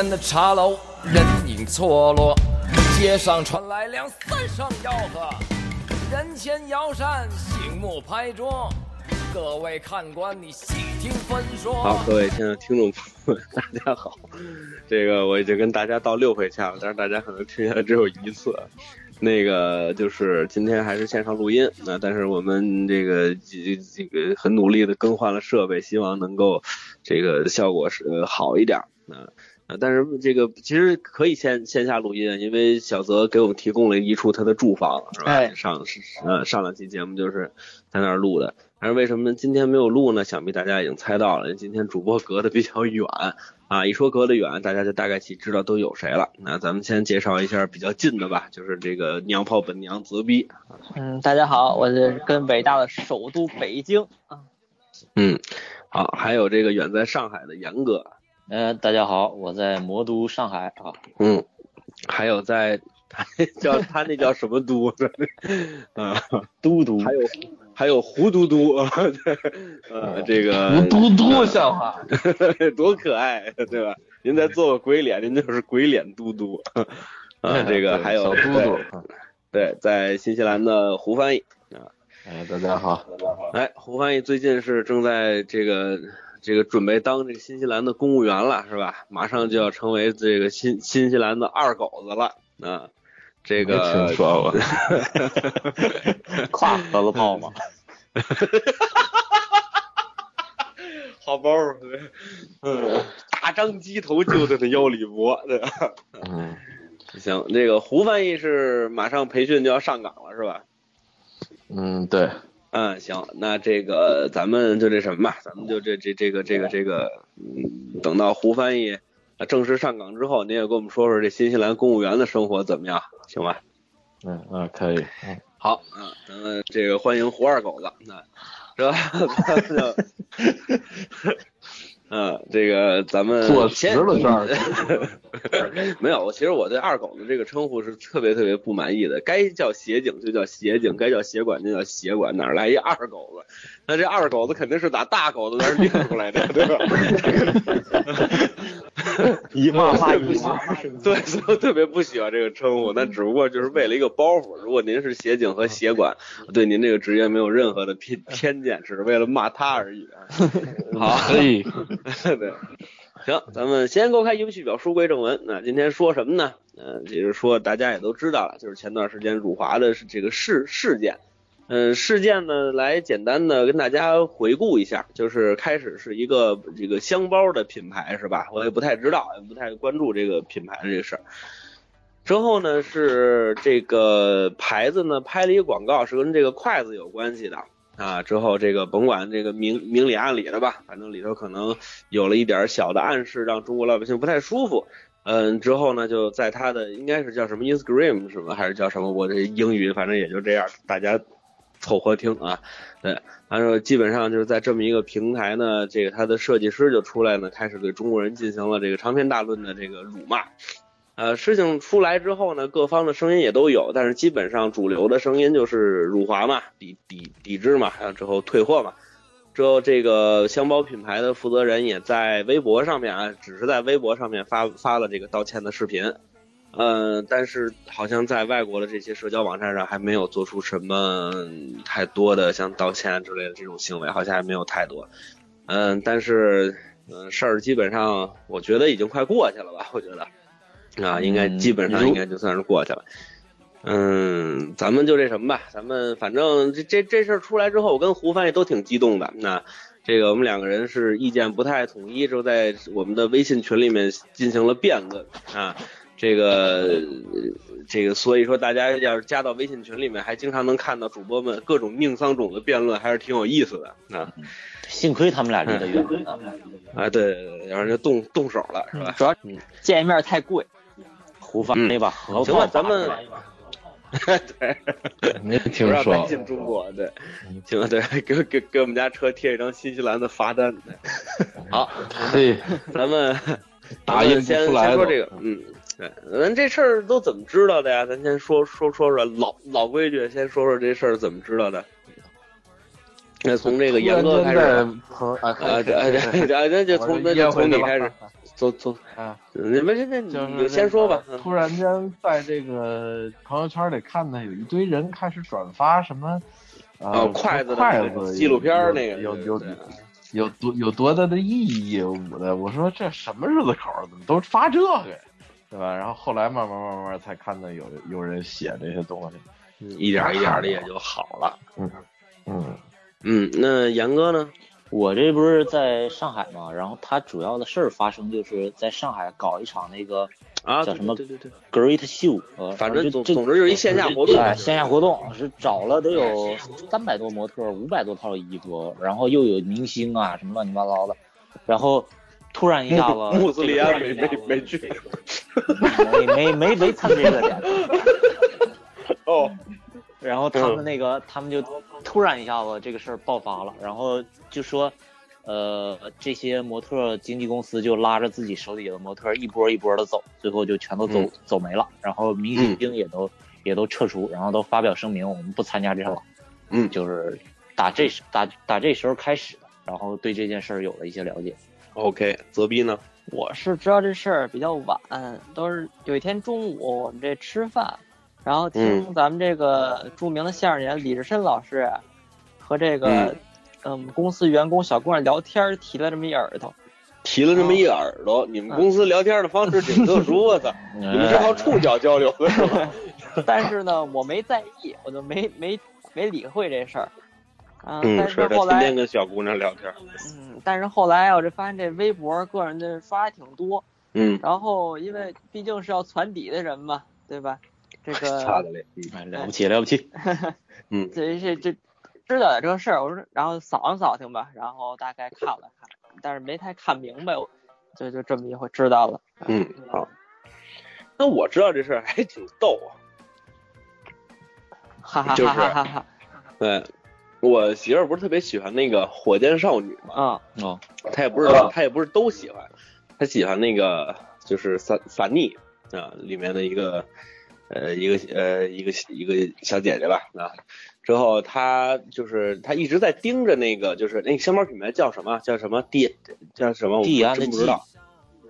[0.00, 2.32] 边的茶楼人影错落，
[2.96, 5.28] 街上传来两三声吆喝，
[6.12, 8.68] 人前摇扇，醒目拍桌。
[9.34, 11.74] 各位看官，你细听分说。
[11.82, 14.14] 好，各位亲爱的听众朋友们，大家好。
[14.86, 18.54] 这个我已经跟大家道六回歉了，但是大家可能听下来只有一次。
[19.18, 26.62] 那个就是今天还是线上录音，那但是我们这个这这个很努力的更换了设备，希望能够
[27.02, 28.78] 这个效果是好一点。
[29.08, 29.26] 啊
[29.68, 35.54] 啊，但是这个其实可以线线下录音，因为小泽给我们提供了一处他的住房，是吧？
[35.54, 35.84] 上
[36.24, 37.52] 呃上两期节目就是
[37.90, 38.54] 在那儿录的。
[38.80, 40.24] 但是为什么今天没有录呢？
[40.24, 43.06] 想必大家已经猜到了，今天主播隔得比较远
[43.66, 43.84] 啊。
[43.84, 46.30] 一说隔得远，大家就大概其知道都有谁了。
[46.38, 50.48] 那咱们先介绍一下比较近的吧，就是这个娘炮本娘泽逼。
[50.94, 54.38] 嗯，大家好，我是跟伟大的首都北京啊。
[55.14, 55.38] 嗯，
[55.90, 58.12] 好，还有这个远在上海的严哥。
[58.50, 60.92] 呃，大家好，我在魔都上海啊。
[61.18, 61.44] 嗯，
[62.08, 63.24] 还有在他
[63.60, 64.88] 叫他那叫什么都？
[65.94, 66.14] 啊，
[66.62, 66.98] 都督。
[67.00, 67.20] 还有。
[67.74, 68.74] 还有胡嘟嘟，
[69.88, 72.02] 呃，这个胡嘟嘟笑话，
[72.76, 73.94] 多可爱，对吧？
[74.22, 76.60] 您再做个鬼脸，您就是鬼脸嘟嘟。
[77.40, 78.78] 啊，这个还有小嘟嘟，
[79.52, 81.86] 对，在新西兰的胡翻译啊，
[82.26, 83.50] 哎，大家好，大家好。
[83.52, 86.00] 哎，胡翻译最近是正在这个
[86.40, 89.04] 这个准备当这个新西兰的公务员了，是吧？
[89.08, 92.34] 马上就要成为这个新新西兰的二狗子了
[92.68, 92.88] 啊。
[93.44, 94.52] 这个听说过，
[96.52, 97.48] 跨得了炮吗？
[101.24, 101.50] 好包，
[102.62, 103.02] 嗯，
[103.42, 105.68] 大张鸡头就在那腰里脖，对吧？
[106.28, 106.56] 嗯，
[107.18, 110.64] 行，那个胡翻译是马上培训就要上岗了，是吧？
[111.68, 112.30] 嗯，对，
[112.70, 118.98] 嗯，行，那这个咱们就这什么吧，咱们就这这这个这个这个，嗯，等到胡翻译。
[119.38, 123.60] 那正式上岗之后，您也跟我们说说这新西兰公务员的生活怎么样，行吧？
[124.26, 124.96] 嗯嗯，可以。
[125.26, 128.22] 嗯，好，嗯，咱们这个欢迎胡二狗子，那
[128.76, 128.92] 这
[129.46, 129.94] 咱们就。
[132.10, 134.46] 嗯，这个咱们坐实了这儿，
[136.00, 136.32] 没有。
[136.32, 139.20] 其实我对二狗子这个称呼是特别特别不满意的。
[139.20, 143.44] 该叫协警就叫协警，该叫协管就叫协管，哪来一二狗子？
[143.86, 146.78] 那这二狗子肯定是打大狗子那儿练出来的，对吧？
[149.54, 150.58] 一骂话一骂，
[151.02, 152.92] 对，所以特别不喜欢这个称呼。
[152.92, 154.56] 那只不过就是为了一个包袱。
[154.56, 156.16] 如果您是协警和协管，
[156.52, 160.08] 对您这个职业没有任何的偏偏见，只是为了骂他而已。
[160.98, 161.62] 好，可以。
[162.38, 162.52] 对，
[163.24, 165.40] 行，咱们先勾开英语表，书归正文。
[165.44, 166.54] 那今天说什么呢？
[166.76, 171.16] 嗯，也就是说大家也都知道了，就是前段时间辱华的是这个事事件。
[171.68, 178.48] 嗯，事件呢，来简单的跟大家回顾一下，就是开始是一个这个箱包的品牌是吧？
[178.54, 181.20] 我也不太知道，也不太关注这个品牌的这个事儿。
[182.24, 187.58] 之后呢，是这个牌子呢拍了一个广告，是跟这个筷子有关系的。
[187.96, 191.76] 啊，之后这个甭管这个明明里暗里的吧，反正里头可能
[192.08, 194.86] 有了一点小的暗示，让中国老百姓不太舒服。
[195.24, 199.12] 嗯，之后呢，就在他的应该是叫什么 Instagram 什么，还是叫什么？
[199.12, 201.20] 我这英语反正也就这样，大家
[201.80, 202.60] 凑合听啊。
[203.02, 210.44] 对，反正基本上就是在这么一个平台呢，这个他的设计师就出来呢，开始对中国人进行了这个长篇大论的这个辱骂。
[211.14, 218.94] 呃，事情出来之后呢，各方的声音也都有，但是基本上主流的声音就是辱华嘛，抵抵抵制嘛，然后之后退货嘛。
[219.52, 226.14] 之后这个箱包品牌的负责人也在微博上面啊，只是在微博上面发发了这个道歉的视频，
[226.72, 231.32] 嗯，但是好像在外国的这些社交网站上还没有做出什么
[231.84, 235.08] 太多的像道歉之类的这种行为，好像还没有太多。
[235.66, 236.76] 嗯，但是
[237.10, 240.28] 嗯，事儿基本上我觉得已经快过去了吧，我觉得。
[241.04, 243.04] 啊，应该基本上应该就算是过去了。
[243.82, 249.32] 嗯，咱们就这什么吧，咱们反正这这这事儿出来之后，我跟胡翻译都挺激动的。
[249.36, 249.62] 那
[250.02, 255.24] 这个我们两个人是意见不太统一，就在我们的微信群里面进行了辩论
[255.54, 255.76] 啊。
[256.18, 257.00] 这个
[257.88, 264.30] 这个，所以说大家要是加到微信群里面，还经常能看到主播们各种命丧种的辩论，还是挺有意思的啊。
[264.88, 266.04] 幸亏他们俩离得远
[266.94, 269.14] 啊，对对对，然后就动动手了，是吧？
[269.16, 269.34] 主要
[269.80, 270.66] 见一面太贵。
[271.40, 273.10] 胡翻那把合行吧，咱们
[274.58, 274.76] 对，
[275.42, 276.20] 没听说。
[276.22, 277.10] 不进中国，对，
[277.64, 280.76] 行，对，给给给我们家车贴一张新西兰的罚单。
[281.70, 281.90] 好，
[282.32, 282.58] 对，
[282.92, 283.34] 咱们
[284.04, 285.58] 打印先先说这个，嗯，
[285.98, 288.06] 对，咱这事儿都怎么知道的呀？
[288.06, 291.84] 咱先说说说说老老规矩，先说说这事儿怎么知道的。
[293.42, 298.12] 那从这个严哥开始，朋啊，啊，这哎这这这就从那就从你开始，
[298.54, 301.20] 从从啊，那没事，那就是你先说吧。
[301.42, 306.40] 突然间在这个朋友圈里看到有一堆人开始转发什么
[307.00, 309.66] 啊哦，筷子筷子纪录片那个有有有
[310.32, 315.16] 有多有多大的意义我的，我说这什么日子口儿，怎么都发这个呀，
[315.70, 315.96] 对吧？
[315.96, 319.30] 然后后来慢慢慢慢才看到有有人写这些东
[319.78, 321.58] 西，一点一点的也就好了。
[321.76, 321.90] 嗯
[322.46, 322.76] 嗯
[323.22, 324.48] 嗯，那严哥呢？
[324.90, 330.26] 我这不是在上海嘛，然后他主要的事儿发生就是在上海搞一场那个
[330.64, 334.34] 啊，叫什么对对对，Great Show，呃，反正总总之就是一线下活动。
[334.38, 336.56] 哎，线下活动是找了得有
[336.90, 341.14] 三百多模特，五百多套衣服，然后又有明星啊，什么乱七八糟的，
[341.66, 342.02] 然后
[342.52, 344.92] 突然一下子，穆斯利安没没没去。
[346.12, 347.62] 没没没没参这个，
[349.26, 349.50] 哦，
[350.20, 351.62] 然后他们那个他们就
[352.04, 354.92] 突然一下子这个事儿爆发了，然后就说，
[355.42, 363.28] 呃，这些模特经纪公司就拉着自己手底下的模特一波一波的走，最后就全都走、嗯走没了，然后明星也都、
[363.64, 366.22] 也都撤出，然后都发表声明，我们不参加这场了。
[366.70, 367.38] 嗯就是
[367.74, 371.56] 打这时打打这时候开始的，然后对这件事儿有了一些了解。
[371.94, 372.98] OK，泽逼呢？
[373.30, 374.98] 我是知道这事儿比较晚，
[375.52, 377.98] 都是有一天中午我们这吃饭，
[378.42, 381.90] 然后听咱们这个著名的相声演员李志深老师
[382.58, 383.36] 和这个嗯
[383.82, 386.72] 嗯公司员工小姑娘聊天儿，提了这么一耳朵。
[387.24, 390.72] 提了这么一耳朵，你们公司聊天的方式挺特殊，我操！
[390.96, 392.88] 你们是靠触角交流的是吧？
[393.44, 395.78] 但是呢，我没在意，我就没没
[396.14, 397.12] 没理会这事儿。
[397.78, 399.92] 啊、嗯，但是后来天天跟小姑娘聊天。
[400.36, 407.58] 嗯，但是后来我这发现这微博个人的刷还挺多，嗯，然后因为毕竟是要传底的人嘛，对吧？
[408.04, 408.84] 这个差的嘞。
[409.14, 410.10] 哎，了不起了不起！
[410.90, 411.72] 嗯这这这
[412.26, 415.88] 知道点这个事儿，我说然后扫听扫听吧，然后大概看了看，
[416.20, 417.48] 但是没太看明白，我
[417.96, 419.20] 就就这么一回知道了。
[419.46, 420.08] 嗯，好。
[421.16, 422.90] 那我知道这事儿还挺逗啊。
[425.00, 426.06] 哈哈就是哈哈哈哈。
[426.58, 426.84] 对，
[427.40, 430.80] 我媳妇儿不是特别喜欢那个火箭少女嘛，啊，哦，
[431.12, 432.68] 她也不是她也不是都喜欢，
[433.18, 435.56] 她喜欢那个就是萨萨尼
[435.92, 437.04] 啊里面的一个
[437.68, 440.50] 呃一个呃一个一个小姐姐吧啊。
[441.04, 445.38] 之后她就是她一直在盯着那个就是那个箱包品牌叫什么？
[445.38, 446.16] 叫什么 D
[446.54, 446.98] 叫什么？
[447.00, 447.86] 我真不知道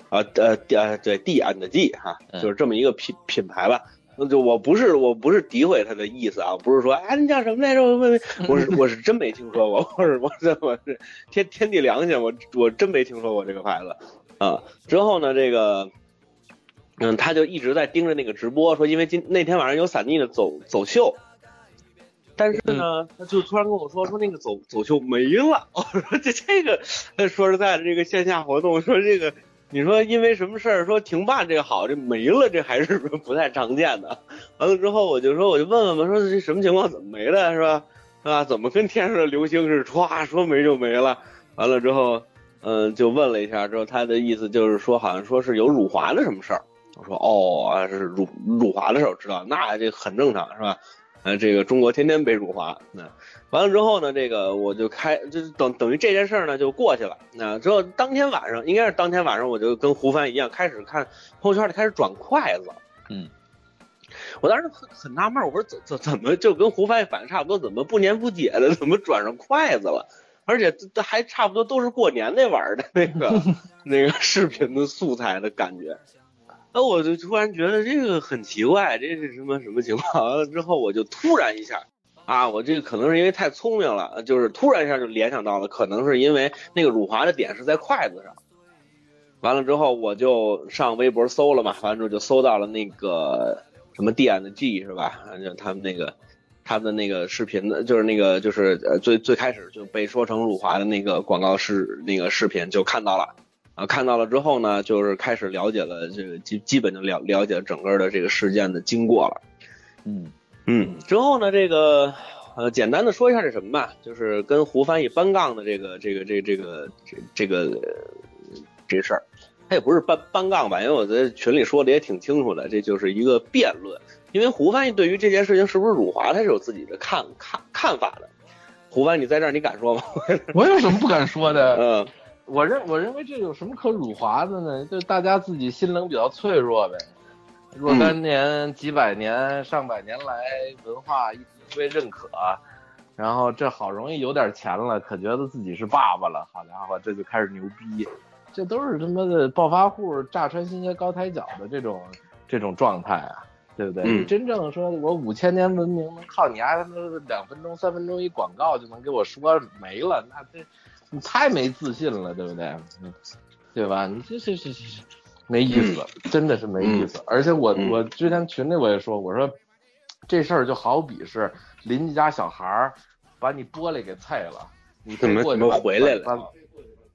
[0.08, 2.40] 啊呃 D 呃对 D and G 哈、嗯。
[2.40, 3.84] 就是这么一个品品牌吧。
[4.20, 7.82] 那就我不是我不是诋毁他的意思啊，不是说啊你叫什么来着？
[8.48, 10.98] 我 是我是真没听说过，我是我是我是
[11.30, 13.96] 天天地良心，我我真没听说过这个牌子
[14.38, 14.64] 啊。
[14.88, 15.90] 之后呢，这个
[16.98, 21.14] 嗯，他就一直在盯着那个直播，说因为今那天晚上有散逆的走走秀，
[22.34, 25.68] 但是呢，他就突然跟我说说那个走走秀没了。
[25.72, 26.80] 我说这这个
[27.28, 29.32] 说实在的，这个线下活动说这个。
[29.70, 34.18] 你说因为什么事儿说停办这个好，这没了，这还是 不太常见的。
[34.56, 37.84] 完了之后，我就说我就问问吧，说这什么情况，怎么没了是吧？
[38.22, 38.44] 是吧？
[38.44, 41.18] 怎么跟天上的流星似的，歘说没就没了？
[41.56, 42.22] 完了之后，
[42.62, 46.62] 嗯，就问了一下，之后他的意思就是说，好像说是有辱华的什么事儿。
[46.96, 50.76] 我说哦，是辱辱华的事儿，我知道，那这很正常是吧？
[51.28, 53.06] 呃，这个中国天天被辱华，那
[53.50, 57.18] 完了之后呢，这个我就开，就是等等于这件事儿呢就过去了。
[57.34, 61.06] 那之后当天晚上，应该是当天晚上，我就跟胡帆一样，开始看
[61.42, 62.70] 朋友圈里开始转筷子。
[63.10, 63.28] 嗯，
[64.40, 70.08] 我当时很很纳闷，我说怎怎怎么就跟胡帆反应差不多，怎么不年不节的，怎么转上筷子了？
[70.46, 73.42] 而且这还差不多都是过年那玩意儿的那个
[73.84, 75.98] 那个视频的素材的感觉。
[76.78, 80.24] 那我就突然觉得这个很奇怪，这是什么什么情况？
[80.24, 81.82] 完了之后，我就突然一下，
[82.24, 88.32] 啊，我这个可能是因为太聪明了，就是突然一下就联想到了，可能是因为那个辱华的点是在筷子上。
[89.40, 93.64] 完了之后，我就上微博搜了嘛，完了之后就搜到了那个
[93.96, 95.24] 什么 D and G 是吧？
[95.42, 96.14] 就他们那个
[96.64, 103.34] 他们的那个视频的，就是那个就是呃最最开始就被说成辱华的那个广告视那个视频就看到了。
[103.78, 109.40] 啊，看到了之后呢，就是开始了解了这个基基本就了了解整个的这个事件的经过了。
[110.04, 110.32] 嗯
[110.66, 112.12] 嗯，之后呢，这个
[112.56, 119.22] 呃，简单的说一下这什么吧，就是跟胡翻译搬杠的这个这个这这个这这个呃这事儿，
[119.68, 124.00] 他也不是搬搬杠吧，因为我在群里说的也挺清楚的，这就是一个辩论。
[124.32, 128.28] 因为胡翻译对于这件事情是不是辱华，他是有自己的看看看法的。
[128.90, 130.02] 胡翻，你在这儿你敢说吗？
[130.52, 131.76] 我有什么不敢说的？
[131.76, 132.06] 嗯
[132.48, 134.84] 我认我认为这有什么可辱华的呢？
[134.86, 136.96] 就大家自己心灵比较脆弱呗。
[137.76, 140.34] 若干年、几百年、上百年来，
[140.84, 141.36] 文化一
[141.68, 142.28] 直被认可，
[143.14, 148.08] 然后这好容易有点钱了，可觉得自己是爸爸了，好家伙，这就开始牛逼，
[148.52, 152.00] 这都是他妈的暴发户炸穿新鞋高抬脚的这种
[152.48, 153.44] 这种状态啊，
[153.76, 154.24] 对不对？
[154.24, 156.96] 真正说我五千年文明能靠你丫他妈
[157.28, 160.64] 两分钟三分钟一广告就能给我说没了，那这
[161.10, 162.66] 你太没自信了，对不对？
[163.02, 163.12] 嗯
[163.74, 164.06] 对吧？
[164.06, 165.02] 你这这这这这
[165.46, 167.22] 没意思，真的是没意思。
[167.26, 169.48] 而且我嗯我之前群里我也说，我说
[170.26, 171.52] 这事儿就好比是
[171.84, 172.92] 邻居家小孩儿
[173.38, 174.66] 把你玻璃给碎了，
[175.04, 176.52] 你怎么怎么回来了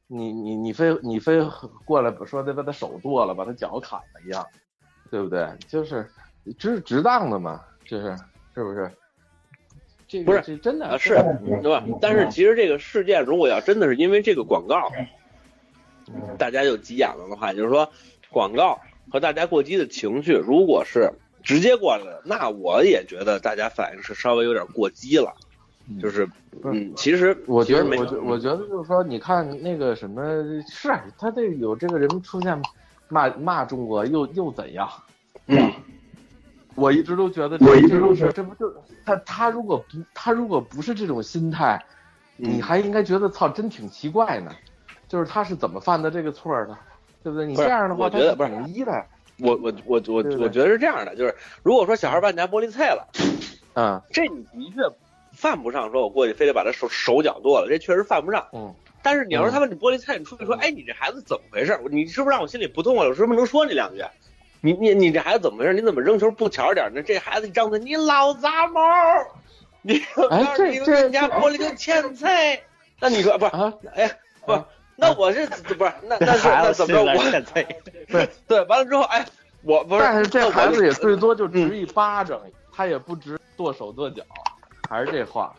[0.08, 1.42] 你你你非你非
[1.86, 4.46] 过来说得把他手剁了，把他脚砍了一样，
[5.12, 5.48] 对不对？
[5.68, 6.10] 就是
[6.58, 8.16] 直值当的嘛，就是
[8.54, 8.90] 是不是？
[10.14, 11.16] 这个不是这真的啊，是
[11.64, 11.84] 对吧？
[12.00, 14.92] 但是其实这个事件，如果要真的是因为这个广告，
[16.38, 17.90] 大家就急眼了的话，就是说
[18.30, 18.80] 广告
[19.12, 25.34] 和大家过激的情绪，如果是直接过来的，那我也觉得大家反应是稍微有点过激了。
[26.00, 26.30] 就是，
[26.64, 30.22] 嗯，其实我觉得，没我觉我觉得就是说，你看那个什么，
[30.70, 32.62] 是他这有这个人出现
[33.10, 34.88] 骂骂中国又又怎样？
[35.48, 35.74] 嗯，
[36.76, 38.74] 我一直都觉得，我一直都是，这不就
[39.06, 41.84] 他他如果不他如果不是这种心态，
[42.38, 44.52] 嗯你还应该觉得操真挺奇怪呢，
[45.08, 46.78] 就是他是怎么犯的这个错儿的，
[47.24, 47.46] 对不对？
[47.46, 49.06] 你这样的话，他是我觉得不是统一的，
[49.40, 53.08] 我我我我我觉得是这样的，就是如果说小孩把你家玻璃碎了，
[53.76, 54.82] 嗯这你的确
[55.32, 58.48] 犯不上说我过去非得把他手手脚剁了，这确实犯不上。
[58.54, 58.74] 嗯
[59.06, 61.78] 但是你要是他把你玻璃菜，你出去说，哎，你这孩子怎么回事？
[61.92, 63.10] 你是不是让我心里不痛快了？
[63.10, 64.02] 我是不是能说你两句？
[64.66, 65.74] 你你你这孩子怎么回事？
[65.74, 67.04] 你怎么扔球不巧点呢？
[67.04, 68.82] 这孩子一张嘴，你老杂毛，
[69.82, 70.02] 你
[70.32, 72.64] 哎这你这们家玻璃就欠菜。
[72.98, 73.52] 那你说不是？
[73.52, 74.10] 啊，哎，
[74.46, 74.66] 不啊，
[74.96, 75.92] 那我是不是？
[76.04, 77.04] 那那是那怎么着？
[77.04, 77.68] 我欠菜，
[78.48, 79.26] 对，完了之后，哎，
[79.64, 82.40] 我不是，但是这我孩子也最多就值一巴掌，
[82.72, 84.24] 他也不值剁手剁脚，
[84.90, 85.54] 还是这话。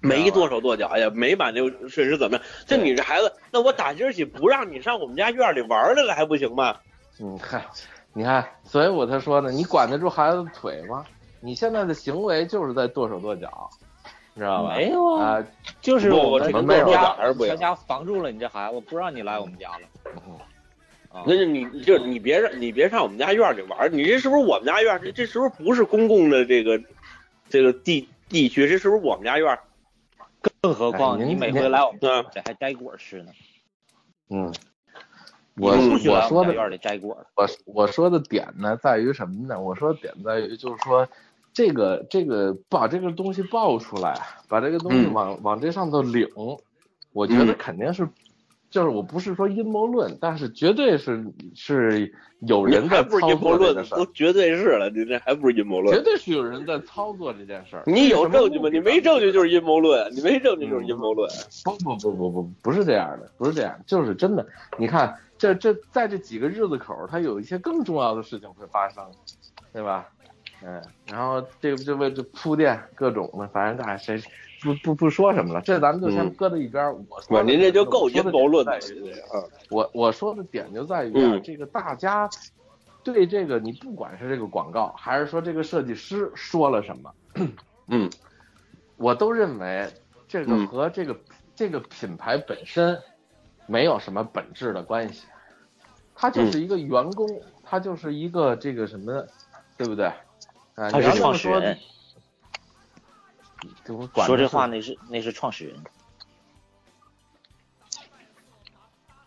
[0.00, 2.46] 没剁手剁脚呀，没把那个顺势怎么样？
[2.64, 6.76] 就你这孩子，那我打今儿起不让你上我们家院里玩来了，还不行吗？
[7.18, 7.64] 你，看，
[8.16, 11.04] 你看，所以我才说呢，你管得住孩子的腿吗？
[11.38, 13.68] 你现在的行为就是在剁手剁脚，
[14.32, 14.74] 你知道吧？
[14.74, 15.46] 没有啊，啊，
[15.82, 19.86] 就是不我们家家防住了你这孩子，不让你来我们家了。
[21.12, 24.98] 啊那就你就是你别让你别上我们家院里玩，你这是不是我们家院？
[25.02, 26.80] 这这是不是不是公共的这个
[27.50, 28.66] 这个地地区？
[28.66, 29.58] 这是不是我们家院？
[30.62, 33.32] 更何况你每回来我们啊这还摘果吃呢，
[34.30, 34.54] 嗯，你
[35.58, 37.16] 我我说的院里摘果。
[37.34, 39.60] 我我说的点呢，在于什么呢？
[39.60, 41.06] 我说的点在于就是说，
[41.52, 44.14] 这个这个把这个东西爆出来，
[44.48, 46.28] 把这个东西嗯往、往这上头领，
[47.12, 48.06] 我觉得嗯肯定是，
[48.70, 56.02] 就是我不是说阴谋论，但是绝对是是有人在不是阴谋论都，绝对是了，你这还不是阴谋论绝？
[56.02, 57.82] 对是有人在操作这件事儿。
[57.86, 58.68] 你有证据吗？
[58.70, 61.26] 你没证据就是阴谋论，你没证据就是阴谋论。
[61.64, 64.46] 不不不不不，不是这样的，不是这样，就是真的。
[64.76, 69.04] 你看，这这在这几个日子口儿，它有一些更重要的事情会发生，
[69.72, 70.08] 对吧？
[70.64, 74.18] 嗯，然后这个就为这铺垫各种的，反正大谁
[74.62, 76.94] 不不不说什么了，这咱们就先嗯搁到一边儿。
[77.10, 79.44] 我说您这就够阴谋论的这个啊。
[79.68, 82.28] 我我说的点就在于啊，嗯这个大家
[83.04, 87.12] 对这个你不管是这个广告，还是说这个设计师说了什么，
[87.88, 88.08] 嗯
[88.96, 89.86] 我都认为
[90.26, 91.14] 这个嗯和这个、
[91.54, 92.98] 这个品牌本身
[93.66, 95.24] 没有什么本质的关系，
[96.14, 97.28] 他就是一个员工，
[97.64, 99.26] 他就是一个这个什么，
[99.76, 100.06] 对不对？
[100.74, 101.78] 啊，他是创始人，
[103.84, 105.76] 就我管说这话那是那是创始人，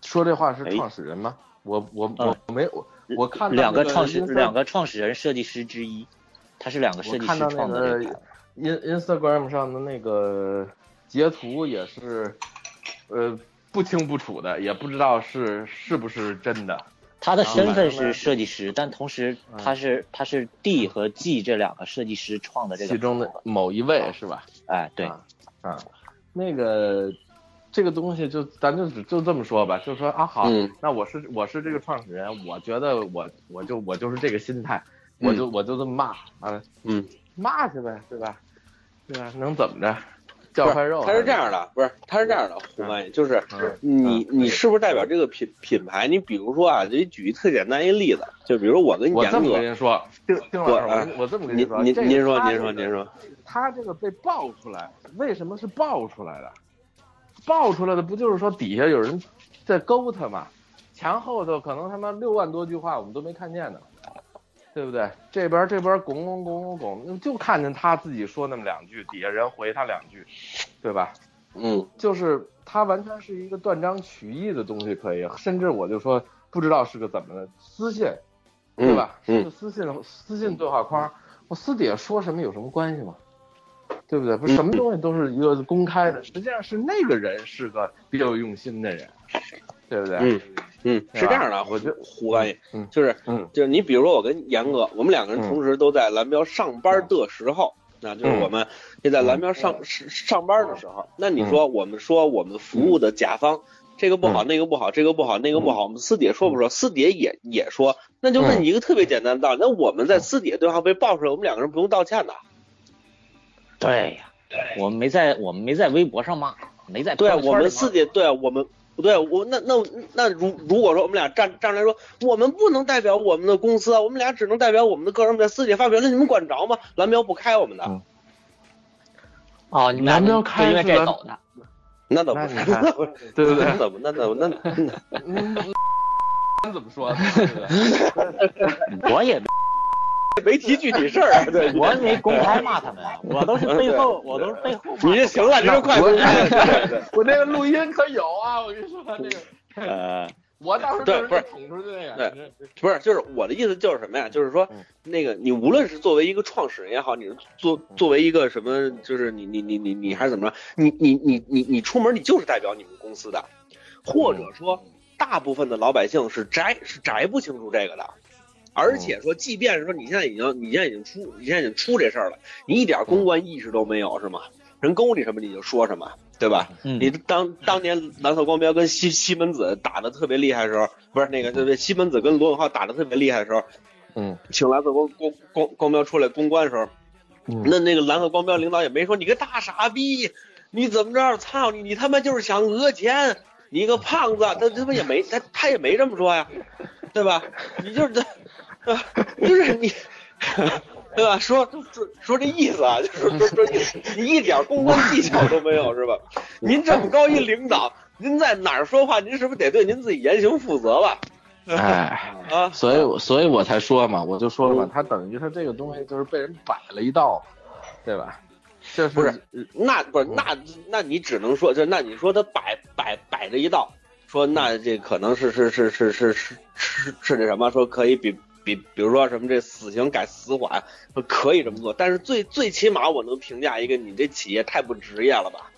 [0.01, 1.38] 说这话是哎创始人吗？
[1.63, 6.08] 我我嗯我没我我看到两个创始两个创始人设计师之一，
[6.58, 8.19] 他是两个设计师我看到那个。
[8.55, 10.67] In Instagram 上的那个
[11.08, 12.38] 截图也是，
[13.08, 13.39] 呃，
[13.71, 16.85] 不清不楚的，也不知道是是不是真的。
[17.21, 24.45] 他的身份是设计师，但同时嗯他是他是 D 和 G 这两个设计师创的这个其中的某一位是吧？
[24.67, 25.21] 哎对，啊
[25.61, 25.77] 啊，
[26.31, 27.11] 那个
[27.73, 34.81] 这个东西就咱就只就这么说吧，就说啊好，嗯那我是我是这个创始人，我觉得我我就我就是这个心态，
[35.17, 38.39] 我就、我就这么骂啊，嗯，骂去呗，对吧？
[39.07, 39.33] 对吧？
[39.38, 39.97] 能怎么着？
[40.53, 41.03] 叫块肉？
[41.06, 43.41] 他是这样的，不是，他是这样的，胡翻译就是
[43.82, 46.08] 嗯你你是不是代表这个品品牌？
[46.08, 53.08] 你比如说啊，就举一特简单一例子，就比如我跟严我这么跟，您说，丁丁老师，我这么跟您说，这个您您说您说您说，
[53.46, 56.51] 他这个被爆出来，为什么是爆出来的？
[57.46, 59.22] 爆出来的不就是说底下有人
[59.65, 60.48] 在勾他吗？
[60.94, 63.79] 前后头可能他妈六万多句话我们都没看见呢，
[64.73, 65.09] 对不对？
[65.31, 70.25] 这边这边拱拱拱拱拱，就看见他自己说那么两句，底下人回他两句，
[70.81, 71.11] 对吧？
[71.55, 78.07] 嗯就是他完全是一个断章取义的东西，可以，甚至我就说不知道是个怎么的私信，
[78.75, 79.19] 对吧？
[79.25, 81.11] 是嗯个私信私信对话框，
[81.47, 83.15] 我私底下说什么有什么关系吗？
[84.07, 84.38] 对不对？
[84.38, 89.09] 不是什么东西都是一个公开的，实际上是那个人是个比较有用心的人，
[89.89, 90.17] 对不对？
[90.19, 90.41] 嗯
[90.83, 93.50] 嗯，是这样的啊，我觉得胡翻译嗯就是嗯。
[93.53, 98.67] 就是你比如说我跟严哥，我们两个人同时都在蓝标上班的时候，那就是我们
[99.03, 103.62] 就在蓝标上上上班的时候，那你说我们说我们服务的甲方。
[103.98, 106.69] 这个不好，那个不好，这个不好，那个不好，我们私底下说不说？
[106.69, 112.33] 私底下也也说，那就问你一个特别简单的道理，那我们在私底下对话被爆出来，我们两个人不用道歉的。
[113.77, 114.24] 对呀，
[114.77, 116.55] 我们没在我们没在微博上骂，
[116.88, 118.69] 没在对啊，我们私底下对啊，我们不
[119.01, 119.74] 对，我那那
[120.13, 126.77] 那如如果说我们俩站站出来说，我们不能代表我们的公司啊，我们俩只能代表我们的个人在私底下发表，那你们管着吗？
[126.96, 128.01] 蓝标不开我们的，嗯
[129.70, 131.39] 哦，你们俩蓝标就因为开是蓝这走的，
[132.08, 134.56] 那倒不是，那你看那不是，对对那怎么那怎么那那
[135.25, 135.56] 嗯，
[136.74, 137.13] 怎么说？
[137.13, 139.39] 对不对 我也
[140.46, 146.00] 没提具体事儿啊，对，我也没公开骂他们，我都是背后我都是背后你这行了，你这快
[147.13, 149.38] 我那个录音可有啊，我跟你说那个，
[149.88, 150.27] 呃。
[150.62, 154.27] 我当时就是对不是捅出去那对，不是，就是我的意思就是什么呀？
[154.27, 160.55] 就是说嗯，那个你无论是作为一个创始人也好，你是作作为一个什么，就是你你你你你还是怎么着？
[160.75, 163.46] 你你你你你出门你就是代表你们公司的，
[164.05, 164.84] 或者说
[165.17, 168.10] 大部分的老百姓是摘是摘不清楚这个的。
[168.73, 174.41] 而且说，即便是说你现在已经你现在已经出你现在已经出这事儿了，你一点公关意识都没有是吗？
[174.79, 176.69] 人勾你什么你就说什么，对吧？
[176.83, 183.63] 嗯你当当年蓝色光标跟西西门子打的特别厉害的时候，不是那个对对，西门子跟罗永浩打的特别厉害的时候，
[184.15, 186.88] 嗯请蓝色光光光光标出来公关的时候，
[187.47, 190.32] 嗯那那个蓝色光标领导也没说你个大傻逼，
[190.71, 191.38] 你怎么着？
[191.38, 191.84] 操你！
[191.84, 193.36] 你他妈就是想讹钱，
[193.69, 194.45] 你个胖子！
[194.60, 196.47] 他他妈也没他他也没这么说呀，
[197.13, 197.41] 对吧？
[197.84, 198.22] 你就是这，
[198.91, 199.04] 啊，
[199.39, 199.91] 就是你。
[201.15, 201.38] 对吧？
[201.38, 206.17] 说说说这意思啊，就是说说意思，你一点公关技巧都没有是吧？
[206.62, 211.17] 您这么高一领导，您在哪儿说话，您是不是得对您自己言行负责吧？
[211.67, 217.43] 哎，啊，所以我所以我才说嘛，我就说了嘛嗯，他等于他这个东西就是被人摆了一道，
[218.06, 218.39] 对吧？
[218.95, 219.43] 这不是
[219.74, 223.91] 那不是那那你只能说，就那你说他摆摆摆着一道，
[224.30, 228.32] 说那这可能是是是是是是是是那什么，说可以比
[228.63, 230.84] 比比如说什么这死刑改死缓，
[231.15, 235.72] 说可以这么做，但是最最起码我能评价一个，你这企业太不职业了吧？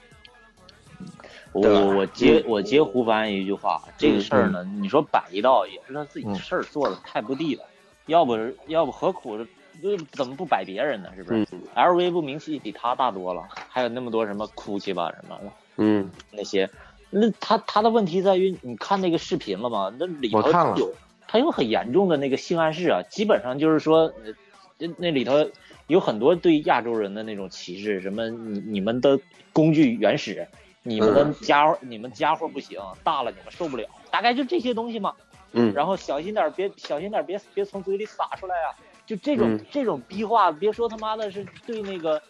[1.54, 1.62] 我
[1.96, 7.64] 我接我接胡凡一句话，这个事儿呢，你说摆一道也是他自己的事儿做的太不地道，
[8.08, 8.38] 要不
[8.68, 9.38] 要不何苦
[9.82, 11.10] 就怎么不摆别人呢？
[11.16, 11.62] 是不是、嗯。
[11.74, 16.12] L v 不名气比他大多了，还有那么多什么哭泣吧什么的嗯。
[16.32, 16.70] 那些，
[17.12, 19.94] 那他他的问题在于，你看那个视频了吗？
[20.00, 20.42] 那里头
[20.78, 20.94] 有
[21.28, 24.34] 他有很严重的那个性暗示啊，基本上就是说，呃
[24.78, 25.50] 那那里头
[25.88, 29.20] 有很多对亚洲人的那种歧视，什么你你们的
[29.54, 30.48] 工具原始，
[30.84, 35.14] 你们的嗯家伙、你们家伙不行，大了你们受不了，大概就这些东西嘛。
[35.54, 38.72] 嗯然后小心点，别小心点，别别从嘴里撒出来啊！
[39.06, 42.22] 就这种、嗯这种逼话，别说他妈的是对那个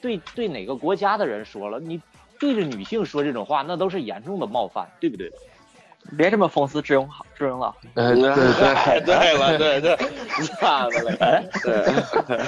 [0.00, 2.00] 对对哪个国家的人说了，你
[2.42, 5.32] 对着女性说这种话，那都是严重的冒犯，对不对？
[6.18, 7.88] 别这么讽刺志勇好，志勇老师。
[7.94, 9.98] 呃对哎对对了，对对，
[10.60, 12.38] 那的嘞，对，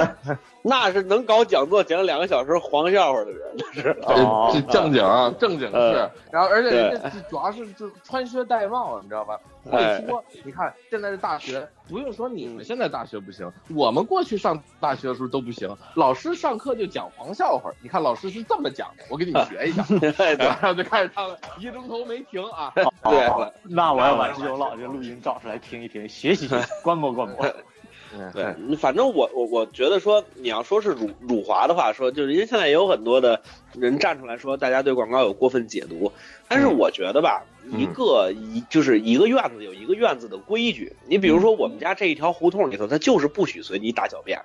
[0.62, 3.96] 那是能搞讲座讲两个小时黄笑话的人，那是。
[4.04, 5.02] 这这正经
[5.38, 9.38] 正经呃是，然后而且人对家主要是就穿靴戴帽，你知道吧？
[9.70, 15.74] 会哎说，你看现在的大学，不用说你们现在大学不行，我们过去上大学的时候都不行。
[15.94, 19.82] 老师上课就讲黄笑话，你看老师是这么讲的，我给你学一下。
[19.98, 22.72] 对对然后就开始他们一钟头没停啊。
[22.74, 27.46] 对，那我要把志勇老师录音找出来听一听，学习学习，观摩观摩。
[28.32, 33.42] 对，反正我我我觉得说，你要说是辱辱华的话，说就是因为现在也有很多的
[33.72, 36.12] 人站出来说，大家对广告有过分解读，
[36.46, 44.40] 但是我觉得吧，嗯一个一就是一个院子有一个院子的规矩，你比如说我们家这一条胡同里头，它就是不许随地大小便。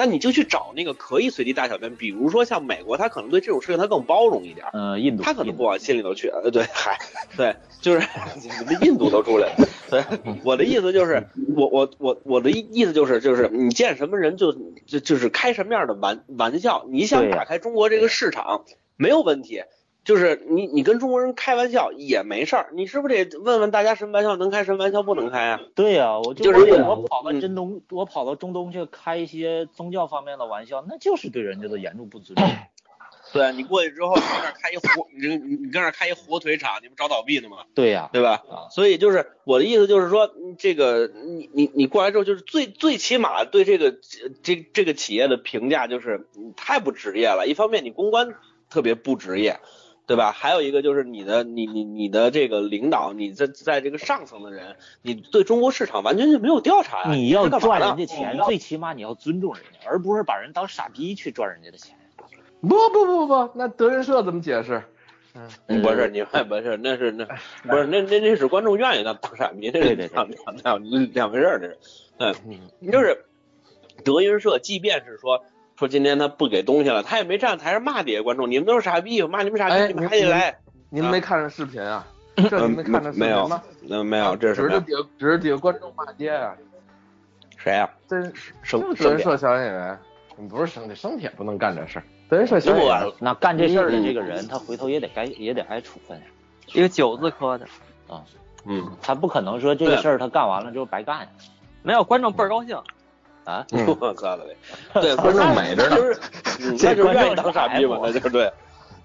[0.00, 6.28] 那你就去找那个可以随地大小便，比如说像美国，他可能对这种事情他更包容一点，呃，印度，他可能不往心里头去。
[6.28, 6.98] 呃，对，嗨，
[7.36, 8.08] 对，就是
[8.40, 9.68] 你们印度都出来了。
[9.90, 10.02] 对，
[10.42, 14.54] 我的意思就是，我我我我的意思就是，就是你见什么人就
[14.86, 16.86] 就就是开什么样的玩玩笑。
[16.88, 18.64] 你想打开中国这个市场
[18.96, 19.64] 没有问题，
[20.10, 25.60] 就是你你跟中国人开玩笑也没事儿，你是不是得问问大家什么玩笑能开，什么玩笑不能开啊？
[25.76, 32.44] 对呀、我就就是我跑到嗯真东，我跑到中东去开一些宗教方面的玩笑，那就是对人家的严重不尊重。
[33.32, 37.58] 对啊，你过去之后，你跟那儿开一火，你你你跟那儿开一火腿厂，你不找倒闭的吗？
[37.72, 38.42] 对呀、对吧？
[38.50, 43.94] 啊所以就是我的意思就是说，嗯这个你你你过来之后，就是最最起码对这个
[44.42, 47.46] 这这个企业的评价就是你太不职业了。
[47.46, 48.34] 一方面你公关
[48.68, 49.58] 特别不职业，
[50.10, 50.32] 对吧？
[50.32, 57.12] 还有一个就是你的你你你的这个领导，你在在这个上层的人，你对中国市场完全就没有调查呀。
[57.12, 61.96] 你要赚人家钱，最起码你要尊重人家，而不是把人当傻逼去赚人家的钱。
[62.60, 64.82] 不不不不，那德云社怎么解释？
[65.68, 67.24] 嗯不是你不是那是那
[67.62, 70.28] 不是那那那是观众愿意当当傻逼，那是对对对两
[70.64, 71.78] 两两两回事儿，这是。
[72.18, 72.34] 嗯，
[72.90, 73.26] 就是
[74.04, 75.44] 德云社，即便是说
[75.80, 80.58] 说今天他不给东西了，他也没站台上骂底下观众，你们都是傻逼，我骂你们傻逼，哎你们还得来。
[80.90, 82.06] 您没看着视频啊？
[82.36, 83.62] 这您没看着视没有频吗？
[83.88, 84.60] 那没有，这是？
[84.64, 86.54] 指着底下指着底下观众骂街啊！
[87.56, 87.88] 谁呀？
[88.06, 88.30] 真
[88.62, 89.98] 生就是德生点云社小演员，
[90.50, 92.04] 不是生铁，生铁不能干这事儿。
[92.28, 96.24] 德云社小演员，那干这事儿的这个人，他回头也得该也得挨处分呀。
[96.74, 97.64] 一个九字科的
[98.06, 98.22] 啊，
[98.66, 101.28] 嗯，他不可能说这个事儿他干完了之后白干呀。
[101.82, 102.78] 没有观众倍儿高兴。
[103.44, 104.56] 啊，嗯 我操了呗。
[105.00, 106.20] 对，观众美着呢就是，
[106.60, 108.52] 嗯那就是愿意当傻逼嘛，那就对。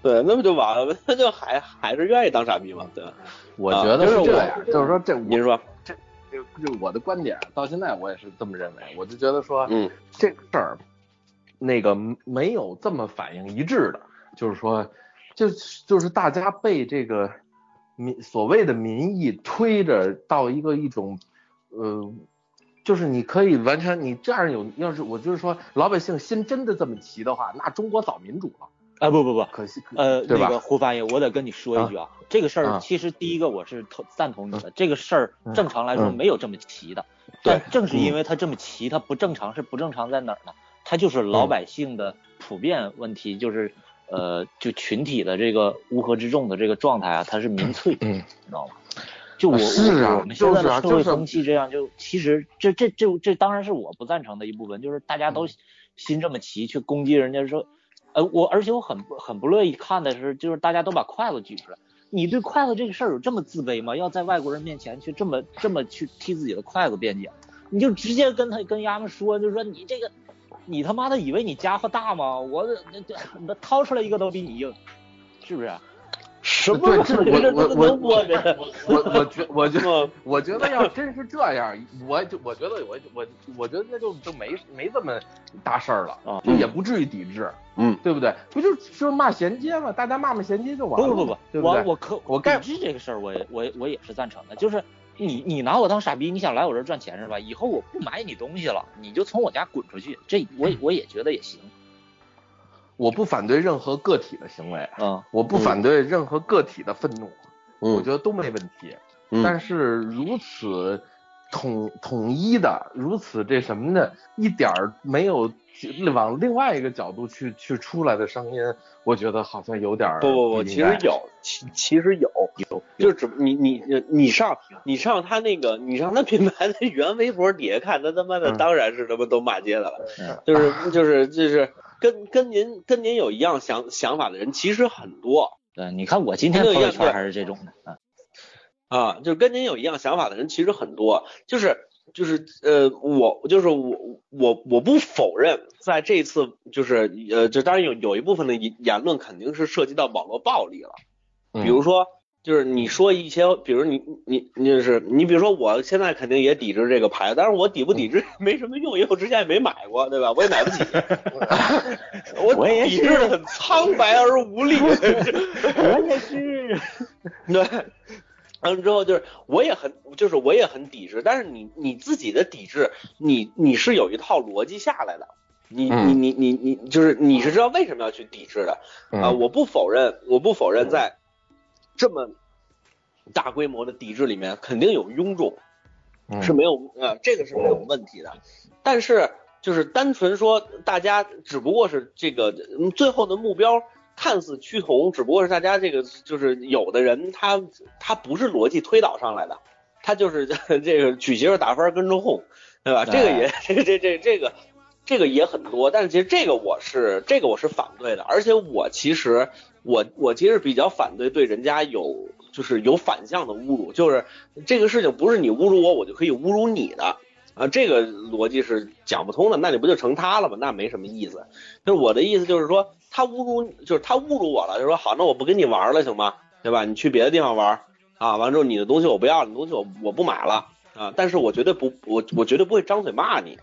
[0.02, 0.96] 对，那不就完了吗？
[1.04, 3.02] 那就还还是愿意当傻逼嘛，对？
[3.56, 5.92] 我觉得是这样，就是说这您说，这
[6.30, 6.40] 这
[6.80, 8.82] 我的观点，到现在我也是这么认为。
[8.96, 10.78] 我就觉得说，嗯这个事儿，
[11.58, 14.00] 那个没有这么反应一致的，
[14.36, 14.88] 就是说，
[15.34, 15.48] 就
[15.86, 17.28] 就是大家被这个
[17.96, 21.18] 民所谓的民意推着到一个一种，
[21.70, 22.12] 呃，
[22.86, 28.68] 就是你可以完全你这样有，要是我就是说老百姓心真的这么齐的话，那中国早民主了。
[29.00, 37.04] 啊不不不，可惜，可呃，对吧那个胡翻译，我得跟你说一句啊，这个事儿啊其实第一个我是同赞同你的，这个事儿嗯正常来说嗯没有这么齐的，
[37.42, 40.52] 对但正是因为它这么齐，它不正常是不正常在哪儿呢？
[40.84, 43.74] 它就是老百姓的普遍问题，就是
[44.08, 48.74] 呃，就群体的这个乌合之众的这个状态啊，它是民粹，嗯你知道吗？
[49.38, 55.48] 就我是啊我我们现在的社会风气这样，就其实这这这这当然是我不赞成的一部分，就是大家嗯都
[55.96, 57.66] 心这么齐去攻击人家说，
[58.12, 61.78] 呃，我而且我很不很不乐意看的是，就是大家都把筷子举出来，
[62.10, 63.96] 你对筷子这个事儿有这么自卑吗？
[63.96, 67.30] 要在外国人面前去这么这么去替自己的筷子辩解，
[67.68, 70.10] 你就直接跟他跟丫们说，就说你这个，
[70.64, 72.40] 你他妈的以为你家伙大吗？
[72.40, 73.14] 我这这
[73.46, 74.72] 这掏出来一个都比你硬，
[75.44, 75.70] 是不是？
[76.48, 77.16] 什么对，这
[77.52, 78.24] 我我我？
[78.86, 85.18] 我我觉我觉 嗯我觉得要真是这样，我就我觉得我我我觉得那就就没没这么
[85.64, 88.32] 大事儿了，啊就也不至于抵制，嗯，对不对？
[88.52, 89.90] 不就是骂衔接嘛？
[89.90, 91.82] 大家骂骂衔接就完了，不不不不，对不对？
[91.82, 94.54] 我我可我该抵制这个事儿，我也我我也是赞成的。
[94.54, 94.84] 就是
[95.16, 97.40] 你你拿我当傻逼，你想来我这儿赚钱是吧？
[97.40, 101.58] 以后我不买你东西了，你就从我家滚出去，这我我也觉得也行。
[102.96, 107.30] 我不反对任何个体的行为，嗯，我不反对任何个体的愤怒，
[107.78, 108.96] 我嗯觉得都没问题。
[109.30, 109.42] 嗯。
[109.42, 111.02] 但是如此
[111.52, 115.50] 统统一的，如此这什么的，一点儿没有
[116.14, 118.60] 往另外一个角度去去出来的声音，
[119.04, 122.30] 我觉得好像有点儿不不不，其实有，其其实有
[122.70, 135.58] 有，就是只你你你上你上他那个你上他品牌的原微博底下看，他他妈的嗯当然是他妈都骂街的了，嗯就是就是就是跟跟您跟您有一样想想法的人其实很多。
[135.74, 137.98] 对，你看我今天朋友圈还是这种的，嗯
[138.88, 141.76] 啊，就是跟您有一样想法的人其实很多，就是
[142.14, 150.94] 就是呃，我就是我我我不否认，在这次就是呃，就当然有有一部分的言言论肯定是涉及到网络暴力了。
[151.52, 151.64] 嗯。
[151.64, 152.06] 比如说，
[152.46, 160.30] 就是你说一些，比如你你你就是你，比如说我现在肯定也抵制这个牌子，但是我抵不抵制 没什么用，因为我之前也没买过，对吧？
[160.36, 160.84] 我也买不起，
[162.38, 164.76] 我我也抵制的很苍白而无力。
[164.78, 166.80] 我也是，
[167.48, 167.62] 对，
[168.60, 175.26] 完了之后就是我也很就是我也很抵制，但是你你自己的抵制，你你是有一套逻辑下来的。
[175.68, 178.78] 你你嗯你你你就是你是知道为什么要去抵制的
[179.10, 181.16] 啊、嗯我不否认，我不否认在
[181.96, 182.30] 这么
[183.32, 185.58] 大规模的抵制里面，肯定有臃肿，
[186.28, 188.32] 嗯是没有呃，这个是没有问题的。
[188.82, 189.30] 但是
[189.62, 193.82] 就是单纯说大家只不过是这个嗯最后的目标
[194.14, 197.60] 看似趋同，只不过是大家这个就是有的人他
[197.98, 199.58] 他不是逻辑推导上来的，
[200.02, 200.46] 他就是
[200.80, 202.44] 这个娶媳妇打分跟着哄，
[202.84, 203.04] 对吧？
[203.04, 204.52] 这个也 这个这这这个
[205.04, 209.48] 这个也很多，但是其实这个我是这个我是反对的，而且我其实
[209.86, 214.24] 我我其实比较反对对人家有就是有反向的侮辱，就是
[214.66, 217.16] 这个事情不是你侮辱我，我就可以侮辱你的
[217.54, 219.56] 啊，这个逻辑是讲不通的。
[219.56, 220.56] 那你不就成他了吗？
[220.60, 221.46] 那没什么意思。
[221.84, 226.34] 就是我的意思就是说，他侮辱就是他侮辱我了，就说好，那我不跟你玩了，行吗？
[226.62, 226.84] 对吧？
[226.84, 227.80] 你去别的地方玩
[228.18, 233.56] 啊，完之后你的东西我不要，你东西我我不买了啊，但是我绝对不我我绝对不会张嘴骂你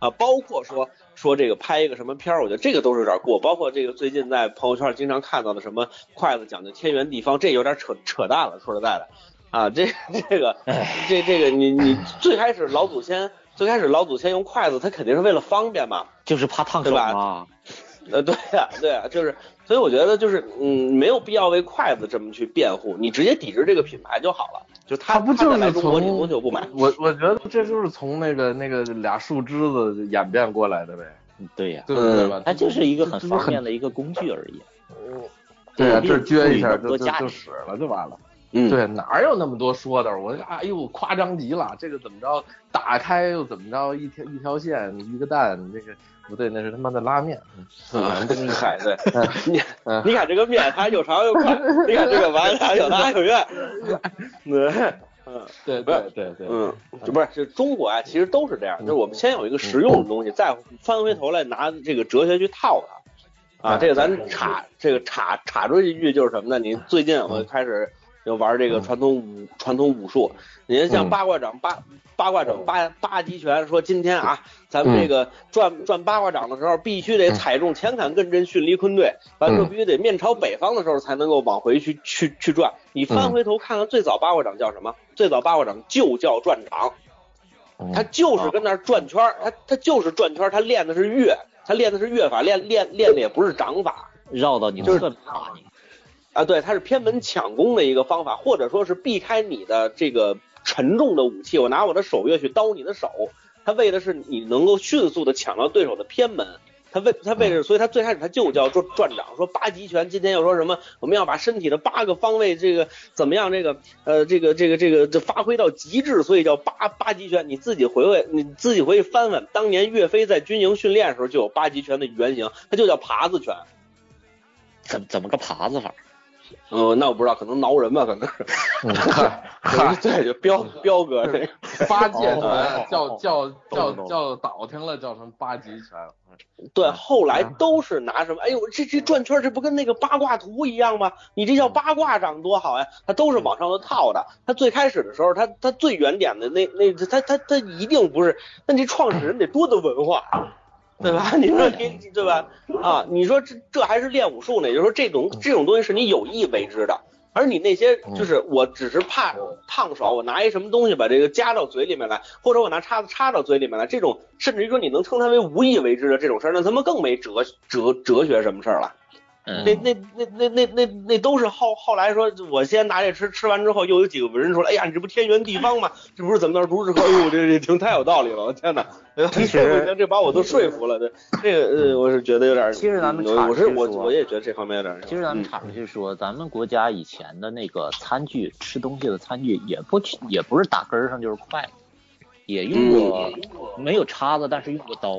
[0.00, 0.90] 啊，包括说。
[1.16, 3.38] 说这个拍一个什么片儿，我觉得这个都是有点过。
[3.38, 8.58] 包括这个最近在朋友圈经常看到的什么筷子讲究天圆地方，这有点扯扯淡了。
[8.64, 9.08] 说实在的，
[9.50, 9.86] 啊，这
[10.30, 10.56] 这个
[11.06, 17.46] 这这个你你最开始老祖先最开始老祖先用筷子，他肯定是为了方便嘛，就是怕烫手嘛。
[18.10, 19.34] 呃，对呀，对呀，就是，
[19.64, 24.66] 所以我觉得就是嗯，没有必要为筷子这么去辩护，你直接抵制这个品牌就好了。
[24.86, 26.66] 就他不就是从多久不买？
[26.72, 31.04] 我我觉得这就是从那个那个俩树枝子演变过来的呗。
[31.54, 32.42] 对呀，对对吧？
[32.44, 34.60] 它就是一个很方便的一个工具而已。
[35.76, 38.18] 对呀，这撅一下就就就使了就完了。
[38.52, 40.10] 嗯，对，哪有那么多说的？
[40.18, 41.76] 我哎呦，夸张极了！
[41.78, 42.44] 这个怎么着？
[42.72, 43.94] 打开又怎么着？
[43.94, 45.92] 一条一条线，一个蛋，那个
[46.30, 47.36] 不对，那是他妈的拉面。
[47.92, 48.96] 啊， 真海对，
[49.44, 49.60] 你
[50.04, 51.54] 你看这个面，它又长又宽；
[51.86, 53.46] 你看这个碗，它又大又圆。
[54.44, 54.72] 对。
[55.26, 62.82] 嗯， 对，不是，对对，嗯，就不是，就中国啊，其实都是这样，就是我们先有一个实用的东西，再翻回头来拿这个哲学去套
[63.62, 66.58] 它，啊，这个咱插这个插插出一句就是什么呢？
[66.58, 67.92] 你最近我开始
[68.30, 70.30] 就玩这个传统武传统武术，
[70.66, 71.82] 你看像八卦掌八。
[72.16, 82.74] 八卦掌八八极拳说今天啊，咱们这个转转八卦掌的时候，必须得踩中前坎艮震巽离坤兑，完了必须得面朝北方的时候才能够往回去去去转。
[82.92, 84.94] 你翻回头看看最早八卦掌叫什么？
[85.16, 86.92] 最早八卦掌就叫转掌，
[87.94, 95.10] 他就是跟那转圈儿，它它就是转圈儿，它练的是乐，他练的是乐法，练练练的也不是掌法，绕到你就是
[96.32, 100.36] 啊，对，它是偏门抢攻的一个方法，或者说是避开你的这个。
[100.62, 103.10] 沉重的武器，我拿我的手月去刀你的手，
[103.64, 106.46] 他为的是你能够迅速的抢到对手的偏门，
[106.92, 117.48] 他为他为的，所以他最开始他就叫转转掌，说八极拳，今天又说什么我们要把身体的八个方位这个怎么样这个呃这个这个这个这发挥到极致，所以叫八八极拳。
[117.48, 123.56] 你自己回回你自己回去翻翻，当年岳飞在军营训练的时候就有八极拳的原型，它就叫耙子拳。
[124.82, 125.94] 怎怎么个耙子法？
[126.70, 128.46] 呃，那我不知道，可能挠人吧，可能是。
[130.00, 131.48] 对，就彪彪哥这
[131.86, 135.98] 八戒拳叫叫叫叫倒腾了，叫成八极拳。
[136.72, 138.40] 对，后来都是拿什么？
[138.42, 141.12] 哎呦，这这转圈，这不跟那个八卦图一样吗？
[141.34, 142.86] 你这叫八卦掌多好呀！
[143.06, 144.24] 它都是往上头套的。
[144.46, 148.38] 它最开始的时候，它它最原点的那那，它它它一定不是。
[148.66, 150.22] 那这创始人得多的文化。
[151.02, 151.32] 对吧？
[151.36, 152.46] 你说你对吧？
[152.82, 154.68] 啊，你说这这还是练武术呢？
[154.68, 157.00] 也就是说，这种这种东西是你有意为之的，
[157.32, 159.34] 而你那些就是我只是怕
[159.66, 168.94] 烫手，我拿一什么东西把这个夹到嘴里面来，或者我拿叉子插到嘴里面来，这种甚至于说你能称它为无意为之的这种事儿，那他妈更没哲哲哲学什么事儿了。
[169.46, 175.90] 那那那那那那那都是后后来说，我先拿这吃，吃完之后又有几个文人说，哎呀，你这不天圆地方吗？
[176.14, 176.92] 这不是怎么着如是？
[176.92, 178.86] 哎呦，这这听太有道理了，我天哪！
[179.32, 182.72] 其实这把我都说服了，这这个呃，我是觉得有点。
[182.72, 184.98] 其实咱们我是我我也觉得这方面有点。
[185.06, 191.72] 其实咱们插出去说，咱们国家以前的那个餐具，吃东西的餐具也不也不是打根上就是筷子，
[192.46, 193.30] 也用过
[193.76, 195.18] 没有叉子，但是用过刀。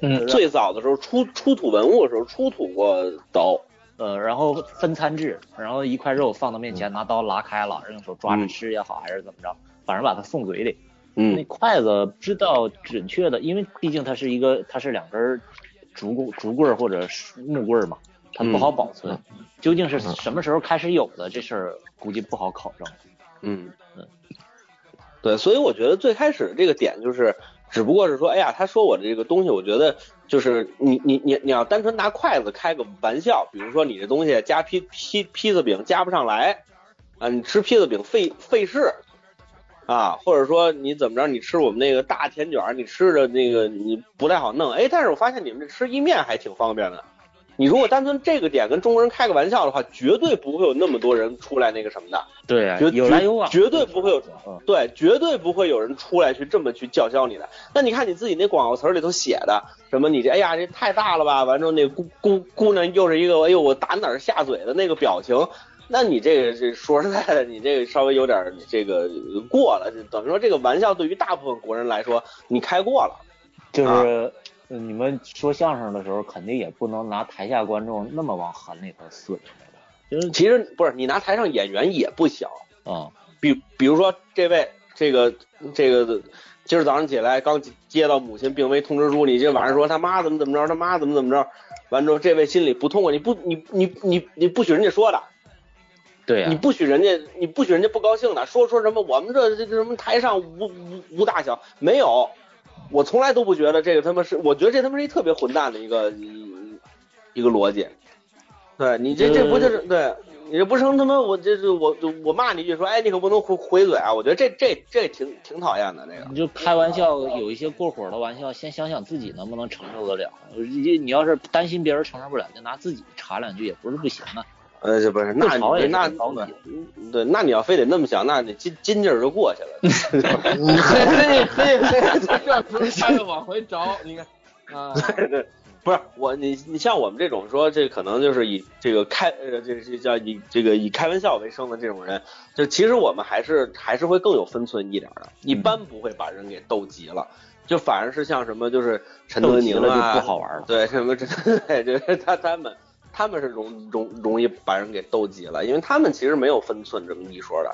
[0.00, 3.58] 嗯，最早的时候出出土文物的时候出土过刀，
[3.96, 9.56] 呃，然后分餐制，然后一块肉放到面前，拿刀拉开了，用手抓着吃也好，还是怎么着，
[9.86, 10.76] 反正把它送嘴里。
[11.14, 15.40] 嗯，那筷子知道准确的，因为毕竟它是一个，它是两根
[15.94, 17.08] 竹棍竹棍或者
[17.46, 17.96] 木棍嘛，
[18.34, 19.18] 它不好保存。
[19.62, 22.86] 究竟是什么时候开始有的这事儿，估计不好考证。
[23.40, 24.06] 嗯嗯，
[25.22, 27.34] 对，所以我觉得最开始这个点就是。
[27.70, 29.96] 只不过是说，哎呀，他说我这个东西，我觉得
[30.28, 36.64] 就是你你你你要单纯拿筷子开个玩笑，比如说你这东西加披披披萨饼加不上来，
[37.18, 38.94] 啊，你吃披萨饼费费事，
[39.86, 47.04] 啊，或者说你怎么着，你吃我们那个大甜卷，你吃着那个你不太好弄，哎，但是我发现你们这吃意面还挺方便的。
[47.56, 52.22] 你如果单纯这个点跟中国人开个玩笑的话，绝对不会有那么多人出来那个什么的。
[52.46, 54.22] 对啊，有来有往，绝对不会有，
[54.66, 57.48] 对，绝对不会有人出来去这么去叫嚣你的。
[57.74, 60.08] 那你看你自己那广告词里头写的什么？
[60.08, 61.44] 你这哎呀，这太大了吧？
[61.44, 65.34] 完之后那姑姑姑娘又是一个哎呦我打哪儿下嘴的那个表情，
[65.88, 69.08] 那你这个这说实在的，你这个稍微有点这个
[69.48, 73.16] 过了，等于说这个玩笑对于大部分国人来说你开过了，
[73.72, 74.30] 就是。
[74.68, 79.38] 你们说相声的时候，肯定也不能拿台下观众那么往狠里头损，
[80.10, 82.50] 就是其实不是你拿台上演员也不小，
[82.84, 85.34] 啊，比比如说这位这个
[85.74, 86.20] 这个
[86.64, 91.48] 今儿早上起来刚接到母亲病危通知书，你这晚上说他妈怎么怎么着，他妈怎么怎么着，
[91.90, 95.22] 完之后这位心里不痛快，你不你你你你不许人家说的，
[96.26, 102.28] 对呀、你不许人家你不许人家不高兴的，说说什么我们这这这什么台上无无无大小没有，
[102.90, 106.78] 我从来都不觉得这个他妈是，我觉得这他妈是一特别混蛋的一个一
[107.34, 107.86] 一个逻辑，
[108.78, 110.14] 对你这这不就是对。
[110.48, 114.14] 你这不成他妈我这是我我骂你一句说，哎，你可不能回回嘴啊！
[114.14, 116.24] 我觉得这这这挺挺讨厌的那个。
[116.30, 120.30] 你就开玩笑，有一些过火的玩笑，先想想自己能不能承受得了。
[120.54, 124.46] 你你要是担心别人承受不了，就拿自己插两句也不是不行啊。
[124.86, 126.08] 呃，这不是，那那
[127.12, 129.68] 对，那你要非得那么想，那你金金劲儿就过去了。
[129.82, 134.26] 嘿嘿嘿嘿，这时候他就往回找，你看
[134.72, 135.46] 啊，对，
[135.82, 142.20] 不是我，你你像我们这种说这可能就是以这个开呃这这叫以这个以开玩笑为生的这种人，
[142.54, 147.26] 就其实我们还是还是会更有分寸一点的，一般不会把人给逗急了，
[147.66, 150.64] 就反而是像什么就是陈德宁啊，就不好玩了。
[150.66, 151.26] 对什么这
[151.68, 152.74] 对就是他他们
[153.16, 157.70] 他们是容容容易把人给逗急了，因为他们其实没有分寸这么一说的。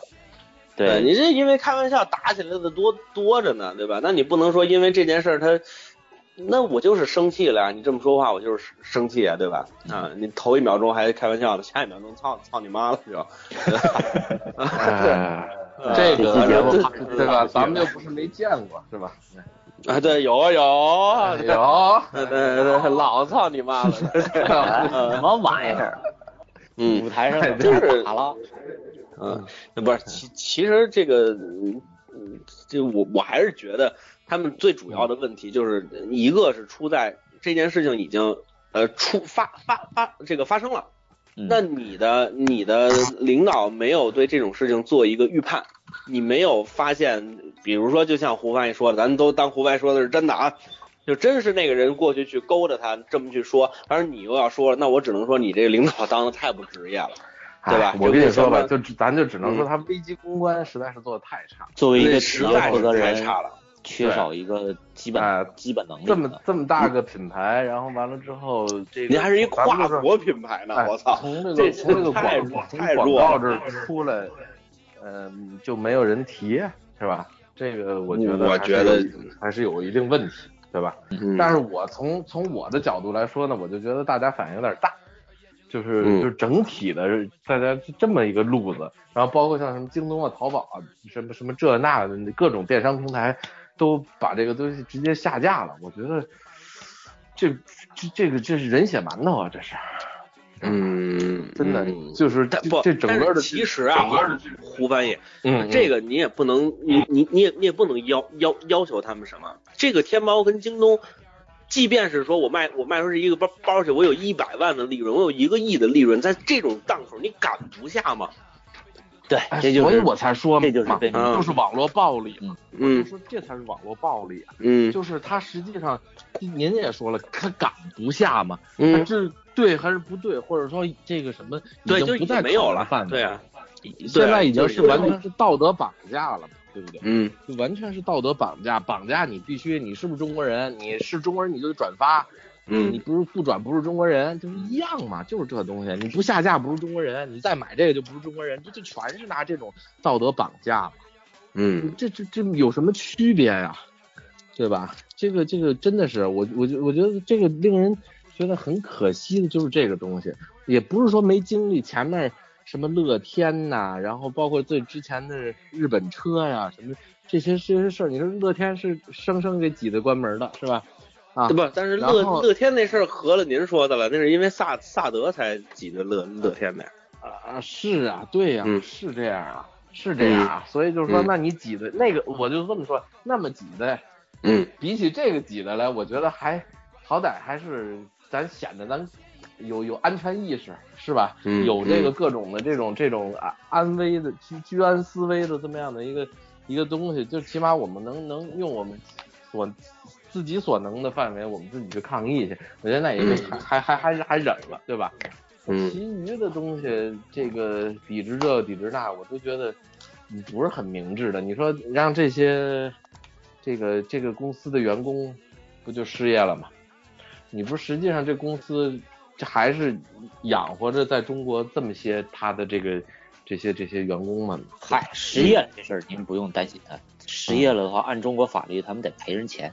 [0.76, 3.98] 对，你这因为开玩笑打起来的多多着呢，对吧？
[4.00, 5.60] 那你不能说因为这件事儿他，
[6.36, 7.72] 那我就是生气了呀。
[7.72, 9.66] 你这么说话，我就是生气啊，对吧？
[9.90, 13.18] 啊，你头一秒钟还开玩笑呢，下一秒钟操操你妈了就。
[14.56, 15.48] 哎，
[15.96, 16.70] 这个这期节目
[17.16, 17.46] 对吧？
[17.48, 19.12] 咱们又不是没见过，是吧？
[19.86, 23.92] 啊，对，有啊有啊， 对有，对对，老操你妈了。
[25.12, 25.98] 什么玩意儿？
[26.76, 27.04] 嗯。
[27.04, 28.36] 舞台上就就是了，
[29.20, 31.80] 嗯，那不是，其其实这个，嗯
[32.14, 33.94] 嗯，这我我还是觉得
[34.26, 38.36] 他们最主要的问题就是一个是出在这件事情已经
[38.72, 41.01] 呃出发发发这个发生了，嗯
[41.34, 45.64] 那你的你的领导没有对这种事情做一个预判，
[46.06, 50.52] 你没有发现，比如说就像胡翻译说的，咱都当胡翻译说的是真的啊。
[51.04, 57.10] 就真是那个人过去去勾着他，这么去说，而你又要说，那我只能说你这个领导当的太不职业了。
[57.64, 61.66] 对吧哎我跟你说吧，就咱就只能说嗯他危机公关实在是做的太差。
[61.74, 63.50] 作为一个对企业实在是负责人，太差了。
[63.84, 66.04] 缺少一个基本、哎基本能力。
[66.04, 71.16] 这么这么大个品牌，然后完了之后，这个你还是一跨国品牌呢，哎我操！
[71.20, 74.28] 从这这个从这个太广从广告这儿出来，
[75.04, 76.62] 嗯，就没有人提，
[76.98, 77.26] 是吧？
[77.54, 79.04] 这个我觉得我觉得
[79.40, 80.96] 还是有一定问题，对吧？
[81.10, 84.90] 嗯但是我从从我的角度来说呢，我就觉得大家反应有点大，
[85.68, 87.06] 就是、嗯就是整体的
[87.46, 93.36] 大家就这么一个路子，然后包括像什么京东啊、淘宝啊，什么什么这那的各种电商平台
[93.82, 96.24] 都把这个东西直接下架了，我觉得
[97.34, 97.48] 这
[97.96, 99.74] 这这个这是人血馒头啊，这是。
[100.60, 104.06] 嗯，真的嗯就是但不，这这整个的其实啊，
[104.60, 109.56] 胡翻译，嗯这个你也不能，你你你也你也不能要要要求他们什么。
[109.76, 111.00] 这个天猫跟京东，
[111.68, 118.30] 即便是说我卖我卖出去一个包包去，我有一百万的利润，我有一个亿的利润，在这种档口，你敢不下吗？
[119.32, 122.54] 对，哎这就是所以我才说嘛，这就是被嗯就是网络暴力嘛。
[122.72, 125.98] 我嗯就说这才是网络暴力啊，嗯就是他实际上，
[126.38, 133.40] 您也说了，他赶不下嘛，他嗯，这对还是不对，或者说这个什么已对，就已经不再没有了对啊，
[134.06, 137.00] 现在已经是完全是道德绑架了嘛，对不对？
[137.04, 142.26] 嗯就完全是道德绑架，绑架你必须你是不是中国人，你是中国人你就得转发，
[142.66, 150.92] 你嗯不是不转不是中国人，就是一样嘛，就是这东西，你不下架不是中国人，你再买这个就不是中国人，这就全是拿这种道德绑架嘛，
[151.54, 153.74] 嗯这这这有什么区别呀？
[154.54, 154.94] 对吧？
[155.16, 157.96] 这个这个真的是我我觉我觉得这个令人
[158.36, 160.32] 觉得很可惜的就是这个东西，
[160.66, 162.30] 也不是说没经历前面
[162.64, 165.34] 什么乐天呐、然后包括最之前的
[165.70, 166.94] 日本车呀、什么
[167.26, 170.82] 这些这些事儿，你说乐天是生生给挤得关门的，是吧？
[171.34, 171.70] 啊，对不？
[171.74, 176.90] 但是乐乐天那事儿合了您说的了，那是因为萨萨德才挤的乐乐天的呀。
[177.20, 183.98] 啊，是啊，对呀、嗯是这样啊，是这样啊，所以就是说，嗯那你挤的那个，我就这么说，那么挤的，
[184.42, 186.62] 嗯比起这个挤的来，我觉得还
[187.04, 187.96] 好歹还是
[188.28, 189.08] 咱显得咱
[189.58, 191.36] 有有安全意识，是吧？
[191.44, 196.26] 嗯有这个各种的这种这种安安危的居居安思危的这么样的一个
[196.66, 199.00] 一个东西，就起码我们能能用我们
[199.52, 199.64] 所
[200.32, 205.12] 自己所能的范围，我们自己去抗议去，我觉得那也就还还还还是还忍了，对吧？
[205.66, 209.72] 嗯其余的东西，这个抵制这抵制那，我都觉得
[210.30, 211.40] 嗯不是很明智的。
[211.40, 212.92] 你说让这些
[213.60, 215.32] 这个这个公司的员工
[215.84, 216.68] 不就失业了吗？
[217.50, 218.98] 你不实际上这公司
[219.36, 219.96] 这还是
[220.44, 223.00] 养活着在中国这么些他的这个
[223.44, 224.60] 这些这些员工们。
[224.80, 229.72] 嗨，失业了这事儿您不用担心啊，失业了的话，按中国法律他们得赔人钱。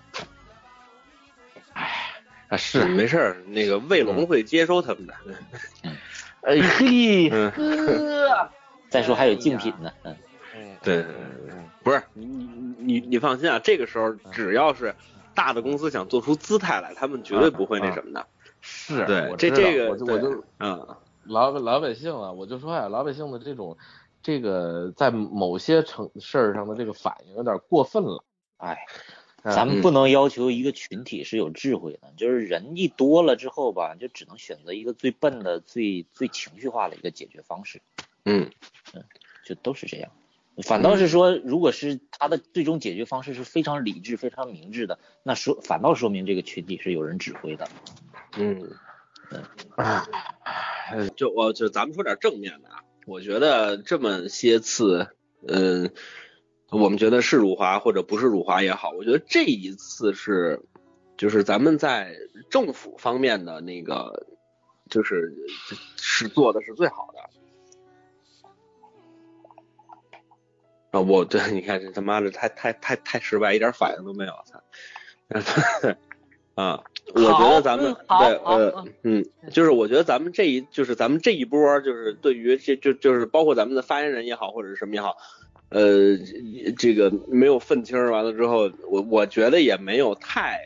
[2.50, 5.14] 啊，是没事儿，那个卫龙会接收他们的。
[6.42, 7.52] 哎嘿嗯。
[7.52, 8.50] 呵，
[8.90, 11.06] 再说还有竞品呢，嗯，对，
[11.84, 14.96] 不是你你你你放心啊，这个时候只要是
[15.34, 18.28] 大的公司想做出姿态来，他们绝对不会那什么的。
[18.62, 20.98] 是，对这这个我就我就嗯。
[21.26, 23.78] 老老百姓啊，我就说呀，老百姓的这种
[24.24, 28.24] 这个在某些成事儿上的这个反应有点过分了。
[28.58, 37.82] 哎，嗯咱们不能要求一个群体是有智慧的，就是人一多了之后吧，就只能选择一个最笨的、最最情绪化的一个解决方式，
[38.26, 38.50] 嗯
[38.94, 39.04] 嗯
[39.46, 40.12] 就都是这样。
[40.64, 47.66] 反倒是说，如果是他的最终解决方式是非常理智、非常明智的，那说反倒说明这个群体是有人指挥的。
[48.36, 48.70] 嗯，
[49.78, 50.06] 啊，
[51.16, 55.08] 就我就咱们说点正面的啊，我觉得这么些次，
[55.48, 55.94] 嗯，
[56.72, 60.62] 我们觉得是辱华或者不是辱华也好，我觉得这一次是，
[61.18, 62.16] 就是咱们在
[62.50, 64.28] 政府方面的那个，
[64.90, 65.34] 就是
[65.98, 67.20] 是做的是最好的。
[70.92, 74.60] 啊，我对你看这他妈的太太太太失败，一点反应都没有，操！
[76.56, 85.16] 啊，我觉得咱们对呃嗯，就是我觉得咱们这一就是咱们这一波，就是对于这就就是包括咱们的发言人也好，或者是什么也好，
[85.70, 86.18] 呃，
[86.78, 90.60] 这个没有愤青，完了之后，我我觉得也没有太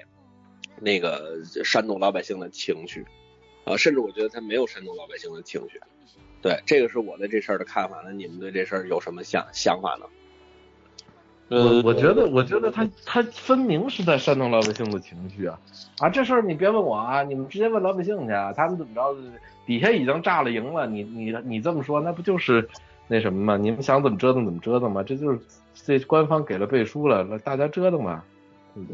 [0.80, 3.06] 那个煽动老百姓的情绪
[3.66, 5.80] 啊，甚至我觉得他没有煽动老百姓的情绪。
[6.42, 8.02] 对，这个是我对这事儿的看法。
[8.06, 10.06] 那你们对这事儿有什么想想法呢？
[11.50, 15.60] 我我觉得，我觉得他他分明是在煽动老百姓的情绪啊
[16.00, 16.10] 啊！
[16.10, 19.16] 这事儿你别问我啊，你们直接问老百姓去啊，他们怎么着，
[19.66, 22.68] 底下已经炸了营了，你你你这么说，那不就是
[23.08, 23.58] 那什么嘛？
[23.58, 25.04] 你们想怎么折腾怎么折腾嘛？
[25.04, 25.40] 这就是
[25.74, 28.24] 这官方给了背书了，那大家折腾吧。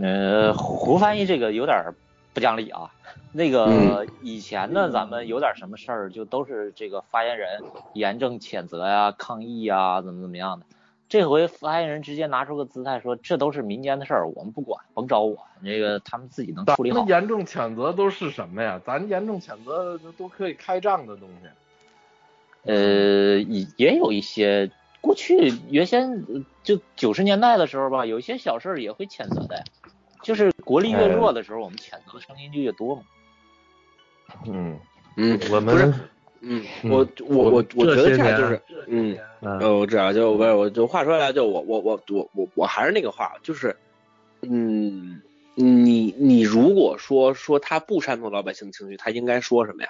[0.01, 1.77] 呃，胡翻译这个有点
[2.33, 2.91] 不讲理啊。
[3.31, 7.61] 那个以前呢，咱们有点什么事儿，就都是这个发言人
[7.93, 10.65] 严正谴责呀、抗议呀，怎么怎么样的。
[11.07, 17.05] 这回发言人直接拿出个姿态说，这都是民间的事儿，我们不管，甭找我，那个他们自己能处理好那。
[17.07, 18.79] 严重谴责都是什么呀？
[18.85, 21.47] 咱严重谴责都都可以开仗的东西。
[22.69, 24.69] 呃，也也有一些
[25.01, 29.63] 过去原先呃就九十年代的时候吧，有一些小事儿也会谴责的呀。
[30.21, 33.01] 就是国力越弱的时候，我们谴责的声音就越多嘛。
[34.45, 34.77] 嗯，
[35.15, 35.93] 嗯，我不是们
[36.41, 43.75] 嗯，嗯我我我我觉得这样就是，嗯，嗯呃，我知道，就不是，我就话说回来，就我我我我我我还是那个话，就是，
[44.41, 45.21] 嗯，
[45.55, 49.89] 你你如果说说他不煽动老百姓情绪，他应该说什么呀？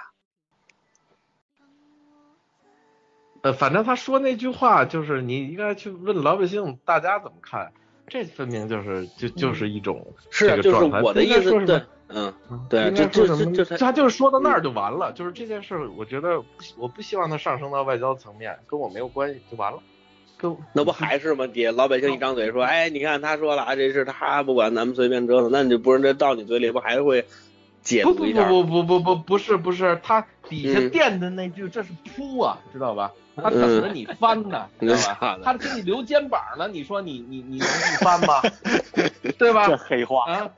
[3.42, 7.72] 呃，反正他说那句话就是你应该去问老百姓大家怎么看，
[8.06, 11.00] 这分明就是就就是一种是啊，就是这个状态。
[11.02, 16.42] 我的意思，对嗯，嗯对应该这说什么这这这他就是说到那儿就完了，就是这件事儿，我觉得
[16.76, 19.78] 我不希望它上升到外交层面，跟我没有关系就完了，
[20.36, 21.46] 跟那不还是吗？
[21.46, 27.24] 底下老百姓一张嘴说， 哎，你看他说了啊，这事他不管，咱们随便折腾，那你就不是这到你嘴里不还会
[27.82, 28.48] 解不不读一下？
[28.48, 33.10] 不不不不不是不是，他底下嗯垫的那句这是铺啊，知道吧？
[33.36, 35.38] 他等着你翻呢，嗯知道吧？
[35.44, 38.42] 他给你留肩膀呢，你说你你你能不翻吗？
[39.38, 39.66] 对吧？
[39.66, 40.50] 这黑话，啊，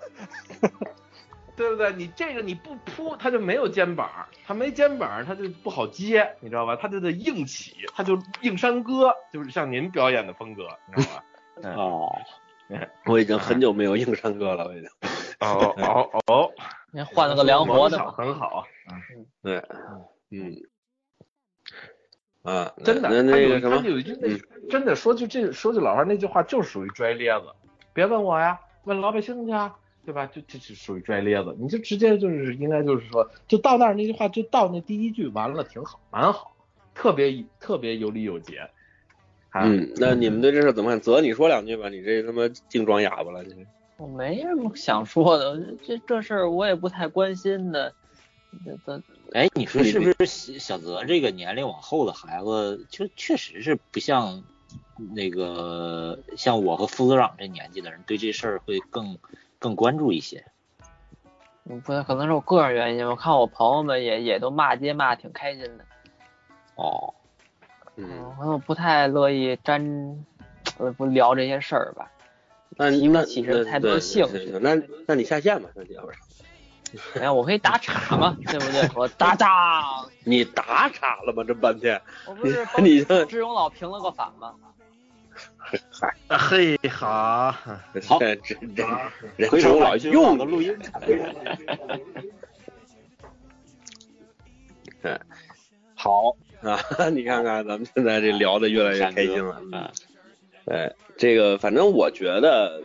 [1.55, 1.93] 对不对？
[1.93, 4.11] 你这个你不铺，他就没有肩膀，
[4.47, 6.75] 他没肩膀，他就不好接，你知道吧？
[6.75, 11.25] 他就得硬起，他就硬山歌，就是像您表演的风格，你知道吧？
[11.63, 12.19] 嗯哦，
[13.05, 14.89] 我已经很久没有硬山歌了，我已经。
[15.41, 16.51] 哦哦哦，
[16.93, 18.65] 您换了个凉活的很好，
[19.43, 19.57] 对，
[20.31, 20.57] 嗯，
[22.43, 23.09] 啊，真的。
[23.09, 24.29] 那那个什么，他有一句那
[24.69, 27.47] 真的说句这说句老话，那句话就是属于拽咧子，
[27.93, 29.77] 别问我呀，问老百姓去啊。
[30.05, 30.27] 对吧？
[30.27, 36.57] 就这是属于拽咧子，你就直接就是应该就是说，就到那儿那句话，就到那第一句完了，挺好，蛮好，
[36.93, 38.69] 特别特别有理有节。
[39.51, 41.01] 啊，嗯，那你们对这事怎么看？
[41.01, 43.65] 泽，你说两句吧，你这他妈净装哑巴了，你
[44.03, 47.95] 我没什么想说的，这这事儿我也不太关心的。
[48.65, 49.01] 这这
[49.33, 54.43] 哎，你说是不是小小泽这个年龄往后的孩子，就确实是不像
[55.15, 59.17] 那个像我和副组长这年纪的人，对这事儿会更
[59.61, 60.45] 更关注一些。
[61.65, 65.85] 嗯不可能是我个人原因，我看我朋友们也也都骂街骂挺开心的。
[66.75, 67.15] 哦，
[67.95, 69.81] 嗯，嗯，可能我不太乐意沾，
[70.79, 72.11] 呃，不聊这些事儿吧。
[72.77, 76.19] 那提不那起人太多对兴趣那那你下线吧，那要不然，
[77.17, 78.91] 哎呀，我可以打岔嘛，对不对？
[78.95, 81.45] 我打岔， 你打岔了吗？
[81.47, 84.55] 这半天，我不是帮你这志勇老平了个反吗？
[85.91, 88.87] 嗨， 嘿好，好这这这
[89.37, 90.77] 人回头中老用的录音
[95.01, 95.19] 对，
[95.95, 96.79] 好啊，
[97.11, 99.55] 你看看咱们现在这聊的越来越开心了。
[99.73, 99.91] 啊，
[100.65, 102.83] 对，这个反正我觉得，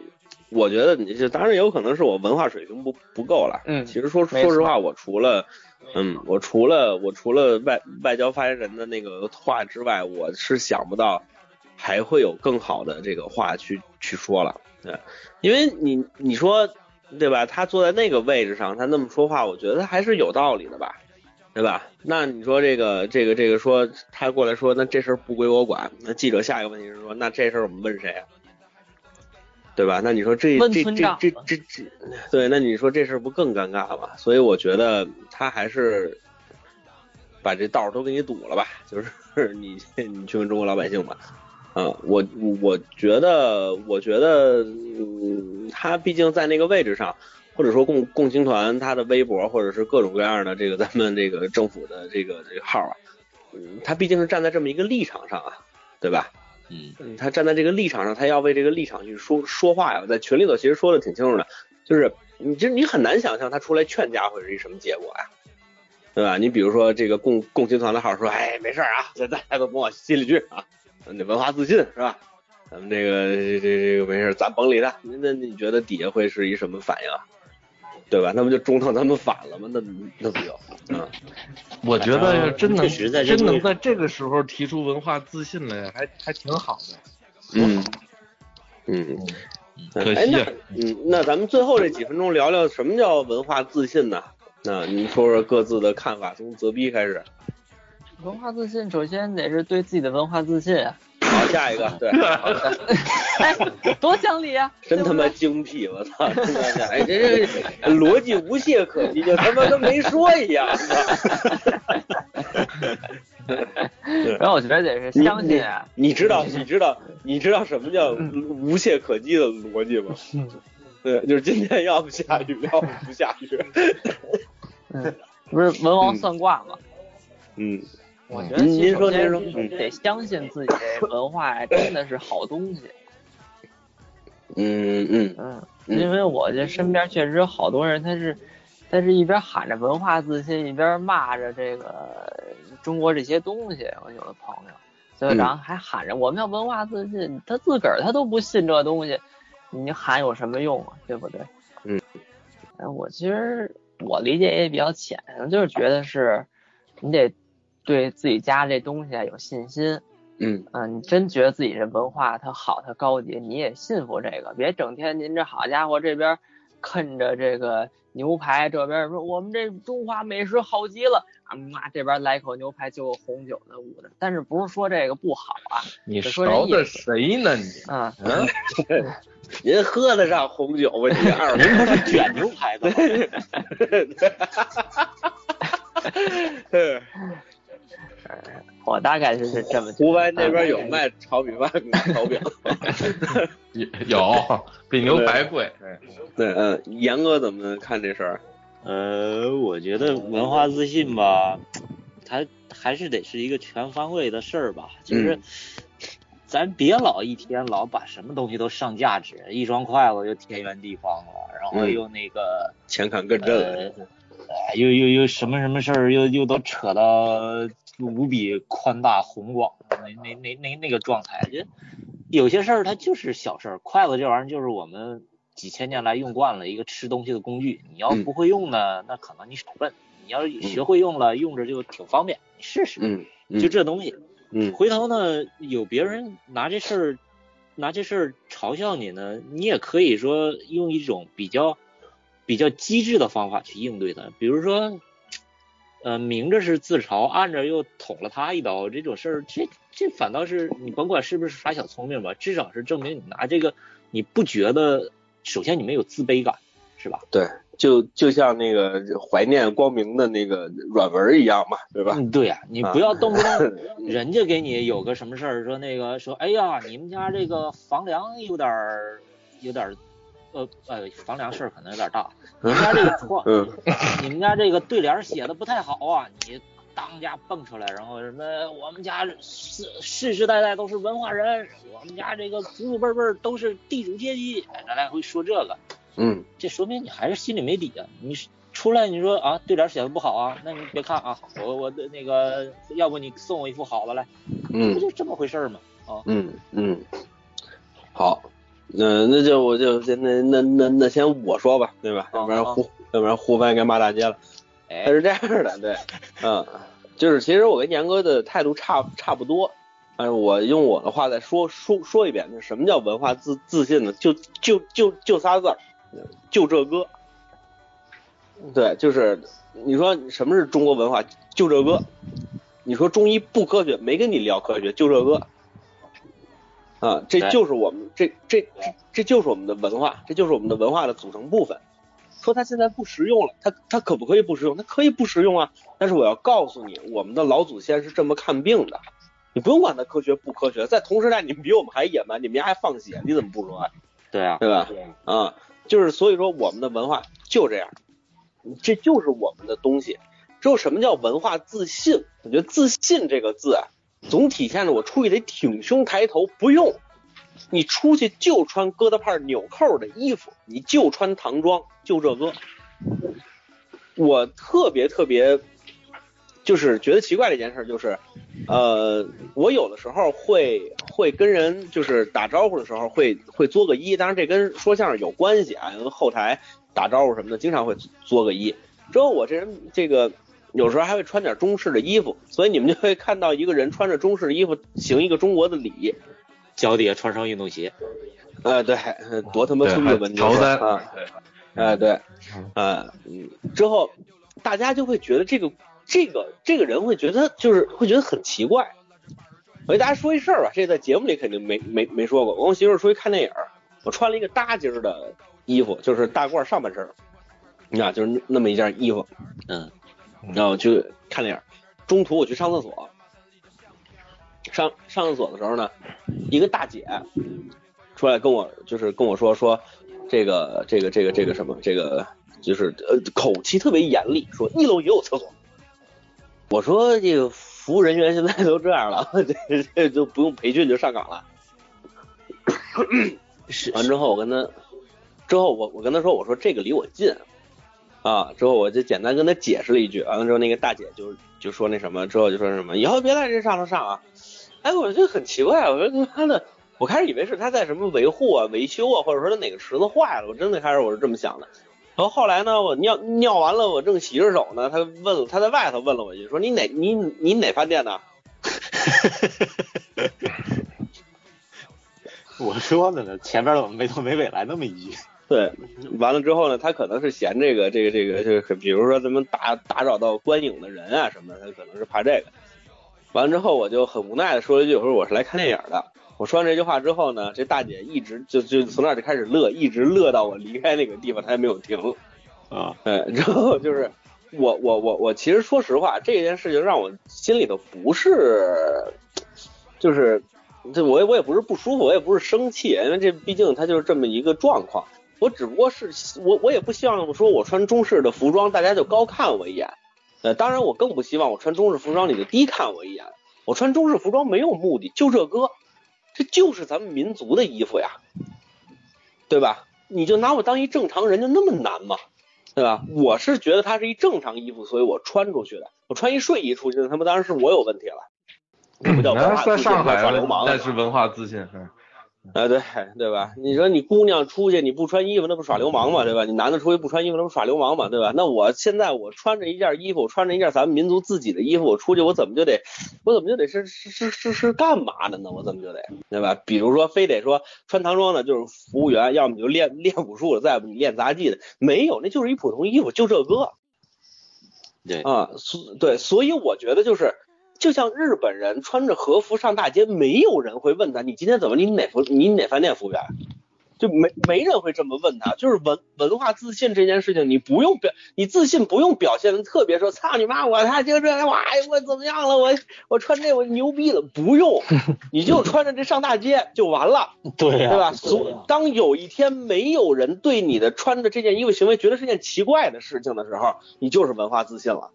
[0.49, 3.61] 我觉得你这当然也有可能是我文化水平不不够了。
[3.65, 5.45] 嗯其实说说实话，我除了，
[5.95, 11.21] 嗯，我除了我除了外外交发言人的那个话之外，我是想不到
[11.75, 14.59] 还会有更好的这个话去去说了。
[14.81, 14.97] 对，
[15.41, 16.69] 因为你你说
[17.19, 17.45] 对吧？
[17.45, 20.95] 他坐在那个位置上，他那么说话，我觉得还是有道理的吧。
[21.57, 21.87] 对吧？
[22.03, 25.91] 那你说这个这个这个说他过来说，那这事儿不归我管。
[26.01, 28.27] 那记者下一个问题是说，那这事儿我们问谁啊？
[29.75, 29.99] 对吧？
[30.03, 31.83] 那你说这问这这这这这，
[32.31, 34.09] 对，那你说这事儿不更尴尬吗？
[34.17, 36.15] 所以我觉得他还是
[37.41, 39.09] 把这道儿都给你堵了吧，就是
[39.57, 41.17] 你你去问中国老百姓吧。
[41.73, 42.23] 啊，我
[42.61, 47.15] 我觉得，我觉得，嗯，他毕竟在那个位置上，
[47.57, 52.93] 或者说共共青团他的微博，或者是各种各样的这个咱们这个政府的这个这个号啊，
[53.51, 55.57] 嗯，他毕竟是站在这么一个立场上啊，
[55.99, 56.31] 对吧？
[56.69, 60.05] 嗯，嗯，他站在这个立场上，他要为这个立场去说说话呀。
[60.07, 61.47] 在群里头其实说的挺清楚的，
[61.83, 65.25] 就是你这你很难想象他出来劝架会是一什么结果呀，
[66.13, 66.37] 对吧？
[66.37, 70.63] 你比如说这个共共青团的号说，哎，没事儿啊，这大家都甭往心里去啊，
[71.05, 72.17] 你文化自信是吧？
[72.69, 74.93] 咱们这个这这这个没事，咱甭理他。
[75.01, 77.23] 那那你觉得底下会是一什么反应啊？
[78.09, 78.31] 对吧？
[78.35, 79.69] 那不就中腾他们反了吗？
[79.71, 79.81] 那
[80.19, 80.53] 那不就
[80.97, 81.07] 啊？
[81.83, 86.97] 我觉得要真能真能在这个时候提出文化自信来，还还挺好的。
[87.53, 87.83] 嗯
[88.85, 89.17] 嗯。
[89.93, 94.23] 哎，可惜啊，那嗯，那咱们最后这几分钟聊聊什么叫文化自信呢？
[94.63, 97.23] 那您说说各自的看法，从泽逼开始。
[98.23, 100.97] 文化自信首先得是对自己的文化自信啊！
[101.37, 102.77] 好，下一个， 对，好的
[103.39, 103.55] 哎，
[103.99, 104.71] 多讲理啊！
[104.81, 106.29] 真他妈精辟，我操！
[106.33, 110.67] 真他妈，哎，这这逻辑无懈可击，就他妈跟没说一样。
[114.39, 120.15] 然后我觉得得是相信啊，你知道，你知道，你知道什么叫无懈可击的逻辑吗？
[121.03, 123.65] 对，就是今天要不下雨，要不不下雨。
[124.93, 125.13] 嗯，
[125.49, 126.75] 不是文王算卦吗？
[127.55, 127.81] 嗯
[128.29, 132.89] 我觉得其实首先说您说嗯得相信自己这文化 真的是好东西。
[134.55, 138.37] 嗯嗯嗯，嗯因为我这身边确实有好多人，他是
[138.89, 142.31] 他是一边喊着文化自信，一边骂着这个
[142.81, 143.87] 中国这些东西。
[144.03, 144.73] 我有的朋友，
[145.17, 149.19] 所以嗯然后还喊着我们要文化自信，他自个儿他都不信这东西，
[149.69, 150.93] 你喊有什么用啊？
[151.07, 151.41] 对不对？
[151.83, 151.99] 嗯，
[152.77, 155.19] 哎，我其实我理解也比较浅，
[155.51, 156.45] 就是觉得是
[157.01, 157.31] 你得
[157.87, 159.99] 对自己家这东西啊有信心。
[160.39, 166.37] 嗯嗯，你真觉得自己这文化它好，它高级，你也信服这个，别整天您这好家伙这边
[166.79, 175.81] 啃着这个牛排，这边说我们这中华美食好极了，啊妈这边来口牛排就有红酒的捂的，但是不是说这个不好啊？
[176.05, 177.63] 你就说勺的这意思谁呢你？
[177.87, 178.45] 啊，嗯，
[179.63, 181.09] 您喝得上红酒吗？
[181.19, 182.95] 您二您不是卷牛排的吗？
[188.85, 190.19] 我大概就是这么湖得。
[190.19, 192.39] 湾那边有卖炒米饭跟炒饼。
[193.73, 195.71] 有有比牛排贵。
[196.35, 198.41] 对，嗯，严哥怎么看这事儿？
[198.83, 201.59] 呃，我觉得文化自信吧，
[202.25, 205.35] 它还是得是一个全方位的事儿吧，就是。
[205.35, 205.41] 嗯
[206.47, 213.93] 咱别老一天老把什么东西都上价值，一双筷子又天圆地方了，然后嗯又那个、钱坎更呃震，，
[214.47, 217.03] 哎又又又什么什么事儿，又又都扯到
[217.99, 221.65] 无比宽大宏广的那那那那那个状态，就
[222.29, 225.25] 有些事儿它就是小事儿，筷子这玩意儿就是我们
[225.55, 228.23] 几千年来用惯了一个吃东西的工具，你要嗯。
[228.23, 229.91] 不会用呢，那可能你手笨；
[230.23, 232.99] 你要是学会用了，用着就挺方便，你试试，
[233.59, 234.13] 就，这东西。
[234.51, 234.71] 嗯。
[234.73, 237.19] 回头呢，有别人拿这事儿
[237.75, 241.77] 拿这事儿嘲笑你呢，你也可以说用一种比较
[242.45, 244.99] 比较机智的方法去应对它，比如说，
[246.07, 253.73] 呃，明着是自嘲，暗着又捅了他一刀，这种事儿，这这反倒是你甭管是不是耍小聪明吧，至少是证明你拿这个
[254.09, 255.11] 你不觉得，
[255.43, 256.55] 首先你没有自卑感，
[256.97, 257.19] 是吧？
[257.29, 257.45] 对，
[257.77, 262.13] 就就像那个怀念光明的那个软文一样嘛，对吧？
[262.15, 263.51] 嗯，对呀、你啊不要动不动
[264.07, 269.19] 人家给你有个什么事儿，说那个说，哎呀，你们家这个房梁有点儿
[269.59, 269.93] 有点儿
[270.51, 272.29] 呃呃房梁事儿可能有点大，
[272.61, 273.67] 你们家这个窗，嗯。
[274.23, 276.59] 你们家这个对联写的不太好啊，你
[276.95, 285.77] 当家蹦出来，然后什么我们家世世世代代都是文化人，我们家这个祖祖辈辈都是地主阶级，哎咱来回说这个，
[286.15, 286.43] 嗯。
[286.57, 288.35] 这说明你还是心里没底啊，你
[288.73, 294.25] 出来你说啊对联写的不好啊，那你别看啊，我我的那个要不你送我一副好的来，
[294.73, 295.79] 嗯不嗯就这么回事儿吗？
[296.07, 296.99] 啊，嗯嗯，
[298.13, 298.41] 好，
[298.87, 302.29] 那那就我就先那那那那先我说吧，对吧？
[302.33, 304.37] 要不然胡要不然胡翻该骂大街了。
[304.89, 305.95] 他哎，是这样的，对，
[306.41, 306.65] 嗯，
[307.17, 309.69] 就是其实我跟严哥的态度差差不多，
[310.15, 314.13] 但是我用我的话再说说说一遍，那什么叫文化自自信呢？
[314.13, 315.77] 就就就就仨字儿，
[316.49, 317.05] 就这歌。
[318.73, 319.39] 对，就是
[319.73, 321.21] 你说什么是中国文化？
[321.53, 322.01] 就这歌。
[322.83, 325.45] 你说中医不科学，没跟你聊科学，就这歌。
[326.99, 331.79] 啊，这就是我们这这这这就是我们的文化，这就是我们的文化的组成部分。
[332.41, 334.77] 说它现在不实用了，它它可不可以不实用？
[334.77, 335.71] 它可以不实用啊。
[335.97, 338.99] 但是我要告诉你，我们的老祖先是这么看病的，
[339.53, 343.89] 你不用管它科学不科学，在同时代你们比我们还野蛮，你们家还放血，你怎么不说啊？
[344.31, 344.87] 对啊，对吧？
[345.25, 345.55] 啊，
[345.87, 347.89] 就是所以说我们的文化就这样，
[348.81, 350.19] 这就是我们的东西。
[350.61, 352.23] 之后什么叫文化自信？
[352.43, 353.87] 我觉得自信这个字啊，
[354.29, 356.95] 总体现着我出去得挺胸抬头，不用
[357.69, 362.53] 你出去就穿疙瘩帕纽扣的衣服，你就穿唐装，就这个。
[364.15, 365.59] 我特别特别，
[366.63, 368.17] 就是觉得奇怪的一件事就是，
[368.67, 376.59] 呃，我有的时候会会跟人就是打招呼的时候会会作个揖，当然这跟说相声有关系啊，跟后台
[376.93, 378.73] 打招呼什么的经常会作个揖。
[379.11, 380.31] 之后我这人这个
[380.77, 386.15] 有时候还会穿点中式的衣服，所以你们就会看到一个人穿着中式的衣服行一个中国的礼，
[386.75, 387.91] 脚底下穿双运动鞋，
[388.63, 391.13] 呃，对，呃多他妈对粗的文还乔丹啊，
[391.75, 392.21] 哎、对，
[392.73, 394.11] 啊，嗯，之后
[394.63, 395.71] 大家就会觉得这个
[396.05, 398.93] 这个这个人会觉得就是会觉得很奇怪。
[399.87, 402.53] 我给大家说一事儿吧，这在节目里肯定没没没说过。
[402.53, 403.51] 我跟我媳妇儿出去看电影，
[404.03, 405.33] 我穿了一个搭襟儿的
[405.65, 407.15] 衣服，就是大褂上半身儿，
[407.89, 409.25] 你看就是那么一件衣服，
[409.69, 409.89] 嗯，
[410.53, 411.61] 然后去看电影，
[412.07, 413.09] 中途我去上厕所，
[414.71, 415.89] 上上厕所的时候呢，
[416.49, 417.05] 一个大姐
[418.15, 419.79] 出来跟我就是跟我说说
[420.29, 422.25] 这个这个这个这个什么这个
[422.61, 425.51] 就是呃口气特别严厉，说一楼也有厕所。
[426.69, 429.29] 我说这个服务人员现在都这样了，
[429.67, 431.43] 这这就不用培训就上岗了。
[433.93, 434.69] 完之后我跟他，
[435.47, 437.33] 之后我我跟他说我说这个离我近，
[438.27, 444.21] 啊，之后我就简单跟他解释了一句，完了之后那个大姐就就说那什么，之后就说什么以后别在这上头上啊，
[444.81, 446.65] 哎，我就很奇怪，我说他妈的，
[446.97, 451.67] 我开始以为是他在什么维护啊、维修啊，或者说他哪个池子坏了，我真的开始我是这么想的。
[452.15, 458.19] 然后后来呢，我尿尿完了，我正洗着手呢，他问，他在外头问了我一句，说你哪你你哪饭店的？
[462.59, 465.15] 我说的呢，前边怎么没头没尾来那么一句？
[465.47, 465.71] 对，
[466.19, 472.51] 完了之后呢，他可能是嫌这个这个这个就是比如说咱们打打扰到观影的人啊什么的，他可能是怕这个。
[473.31, 476.03] 完了之后，我就很无奈的说了一句，我说我是来看电影的。
[476.37, 482.13] 我说完这句话之后呢，这大姐一直就就从那儿就开始乐，一直乐到我离开那个地方，她也没有停。
[482.69, 484.11] 啊，哎，然后就是
[484.51, 488.75] 我我我我其实说实话，这件事情让我心里头不是，
[489.97, 490.43] 就是
[490.93, 495.05] 这我也我也不是不舒服，我也不是生气，因为这毕竟它就是这么一个状况。
[495.39, 496.11] 我只不过是
[496.41, 499.89] 我我也不希望说我穿中式的服装大家就高看我一眼，
[500.41, 503.25] 呃，当然我更不希望我穿中式服装你就低看我一眼。
[503.65, 505.71] 我穿中式服装没有目的，就这歌，
[506.33, 508.11] 这就是咱们民族的衣服呀，
[509.49, 509.83] 对吧？
[510.07, 512.15] 你就拿我当一正常人，就那么难吗？
[512.73, 513.03] 对吧？
[513.09, 515.91] 我是觉得它是一正常衣服，所以我穿出去的。
[516.07, 518.29] 我穿一睡衣出去，他妈当然是我有问题了，
[519.03, 521.67] 这不叫文化自信，叫上海耍流氓了那是文化自信。
[521.73, 521.89] 嗯
[522.53, 522.81] 啊，对
[523.17, 523.53] 对吧？
[523.57, 526.23] 你说你姑娘出去你不穿衣服，那不耍流氓吗？
[526.23, 526.45] 对吧？
[526.45, 528.09] 你男的出去不穿衣服，那不耍流氓吗？
[528.09, 528.31] 对吧？
[528.35, 532.81] 那我现在我穿着一件衣服，我穿着一件咱们民族自己的衣服，我出去我怎么就得，
[533.25, 535.51] 我怎么就得是是是是是干嘛的呢？
[535.51, 536.55] 我怎么就得对吧？
[536.55, 543.73] 比如说非得说穿唐装的就是服务员，要么你就练练武术的，再不你练杂技的，没有，那就是一普通衣服，就这个。
[545.05, 547.33] 对啊，所对，所以我觉得就是。
[547.87, 553.21] 就像日本人穿着和服上大街，没有人会问他你今天怎么你哪服你哪饭店服务员？
[553.97, 562.71] 就没没人会这么问他，就是文文化自信这件事情，你不用表，你自信不用表现的特别说，操你妈，我他就这，哇，我怎么样了，我
[563.07, 564.83] 我穿这我牛逼了，不用，
[565.31, 568.11] 你就穿着这上大街就完了， 对呀、对吧？
[568.11, 575.11] 所当有一天没有人对你的穿着这件衣服行为觉得是件奇怪的事情的时候，你就是文化自信了。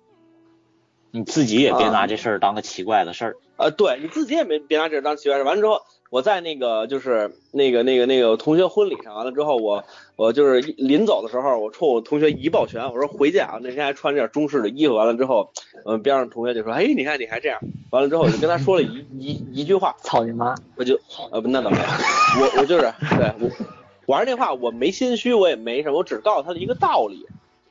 [1.12, 3.36] 你自己也别啊拿这事儿当个奇怪的事儿。
[3.58, 5.44] 呃，对，你自己也没别拿这当奇怪事。
[5.44, 9.84] 完了之后，我在那个就是那个那个那个同学婚礼上完了之后，我
[10.16, 13.58] 我就是临走的时候，我冲我同学一抱拳，我说回见啊。
[13.62, 15.52] 那天还穿着点中式的衣服，完了之后，
[15.84, 17.60] 嗯、边上同学就说，哎，你看你还这样。
[17.90, 20.54] 完了之后，我就跟他说了一 一一句话，操你妈！
[20.76, 20.98] 我就
[21.30, 21.84] 呃不那倒没有，
[22.42, 23.50] 我我就是对我
[24.06, 27.26] 我还是那话，我没心虚，我也没什么，我只告诉他的一个道理，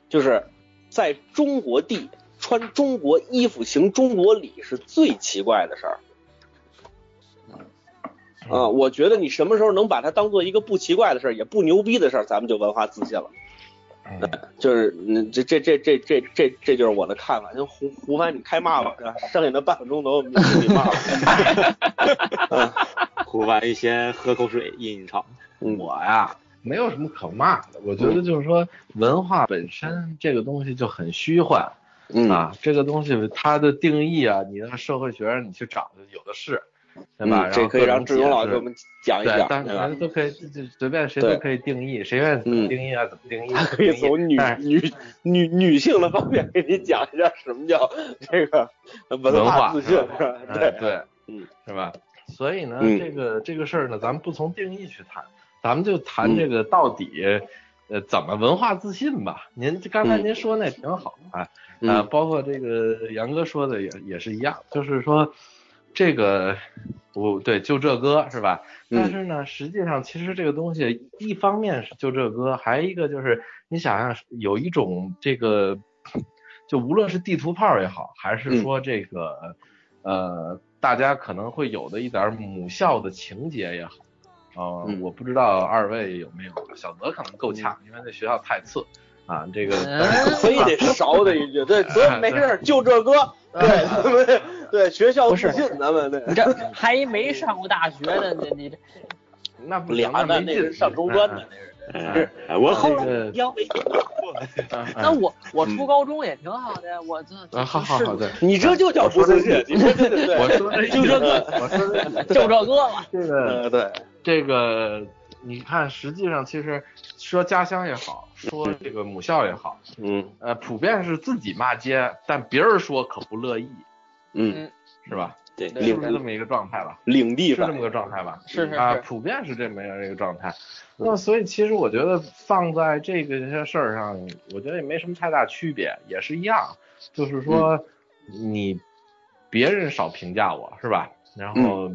[0.09, 0.43] 就是
[0.89, 2.07] 在中国地
[2.41, 5.99] 穿中国衣服行中国礼是最奇怪的事儿。
[8.49, 13.29] 啊，我觉得你什么时候能把它当做一个不奇怪的事儿，也不牛逼的事儿，咱们就文化自信了。
[14.19, 14.29] 嗯
[14.59, 17.53] 就是嗯，这这这这这这这就是我的看法。
[17.53, 18.93] 就，胡胡凡你开骂吧，
[19.31, 21.77] 剩下的半个钟头你自己骂吧。
[22.49, 22.69] 嗯
[23.25, 25.23] 胡凡你先喝口水饮一场。
[25.59, 27.79] 嗯我呀，没有什么可骂的。
[27.85, 31.71] 我觉得就是说，文化本身这个东西就很虚幻
[32.13, 36.61] 嗯啊，这个东西它的定义啊，你让社会学上你去找的有的是，
[37.17, 37.47] 对吧？
[37.47, 39.95] 嗯这可以让志勇老师给我们讲一对，讲，但对吧是？
[39.95, 43.51] 都可以，就随便谁都可以定义，谁愿意怎么嗯定义啊，怎么定义。
[43.53, 44.91] 他可以从女女
[45.23, 47.89] 女女性的方面给你讲一下什么叫
[48.29, 48.69] 这个
[49.09, 50.35] 文文化自信，是吧？
[50.53, 51.93] 对，哎对，嗯，是吧？
[52.27, 55.23] 所以呢，嗯这个这个事儿呢，咱们不从定义去谈，
[55.61, 57.09] 咱们就谈嗯这个到底，
[57.91, 59.49] 呃，怎么文化自信吧。
[59.53, 61.45] 您刚才嗯您说那挺好啊，
[61.81, 65.33] 嗯啊，包括这个杨哥说的也也是一样，就是说
[65.93, 66.55] 这个，
[67.13, 68.61] 我对就这歌是吧？
[68.89, 75.77] 嗯但是呢，实际上其实这个东西，一方面是就这歌，还一个就是你想想有一种这个，
[76.69, 79.57] 就无论是地图炮也好，还是嗯说这个、
[80.03, 83.95] 呃，大家可能会有的一点母校的情节也好。
[84.55, 88.85] 呃，嗯我不知道二位有没有，小泽可能够呛，因为那学校太次
[89.25, 89.45] 啊。
[89.53, 93.13] 这个，嗯但是非得勺他一句，对， 所以没事儿就这歌，
[93.53, 94.41] 对，
[94.71, 96.43] 对学校不是，咱们对你这
[96.73, 98.77] 还没上过大学呢，你你这
[99.65, 101.70] 那不俩行，没劲那那是上中专的，嗯那是。
[101.93, 103.05] 哎我后来
[104.95, 113.05] 那我我初高中也挺好的，我这啊，好好好，的，你这就叫不自信，你这对对对，我说的就这个，我说的就 这个了。
[113.11, 113.91] 这个呃对，
[114.23, 115.05] 这个，
[115.41, 116.83] 你看，实际上其实
[117.17, 123.69] 说家乡也好，说这个母校也好，嗯呃，普遍是自己骂街，但别人说可不乐意，
[124.33, 124.71] 嗯，
[125.09, 125.35] 是吧？
[125.69, 126.99] 对是领不是这么一个状态吧？
[127.05, 128.41] 领地是这么个状态吧？
[128.47, 130.53] 是是啊，普遍是这么样一个状态。
[130.97, 134.19] 那么，所以其实我觉得放在这个些事儿上，
[134.53, 136.75] 我觉得也没什么太大区别，也是一样，
[137.13, 137.83] 就是说
[138.27, 138.79] 你
[139.49, 141.09] 别人少评价我是吧？
[141.35, 141.91] 然后，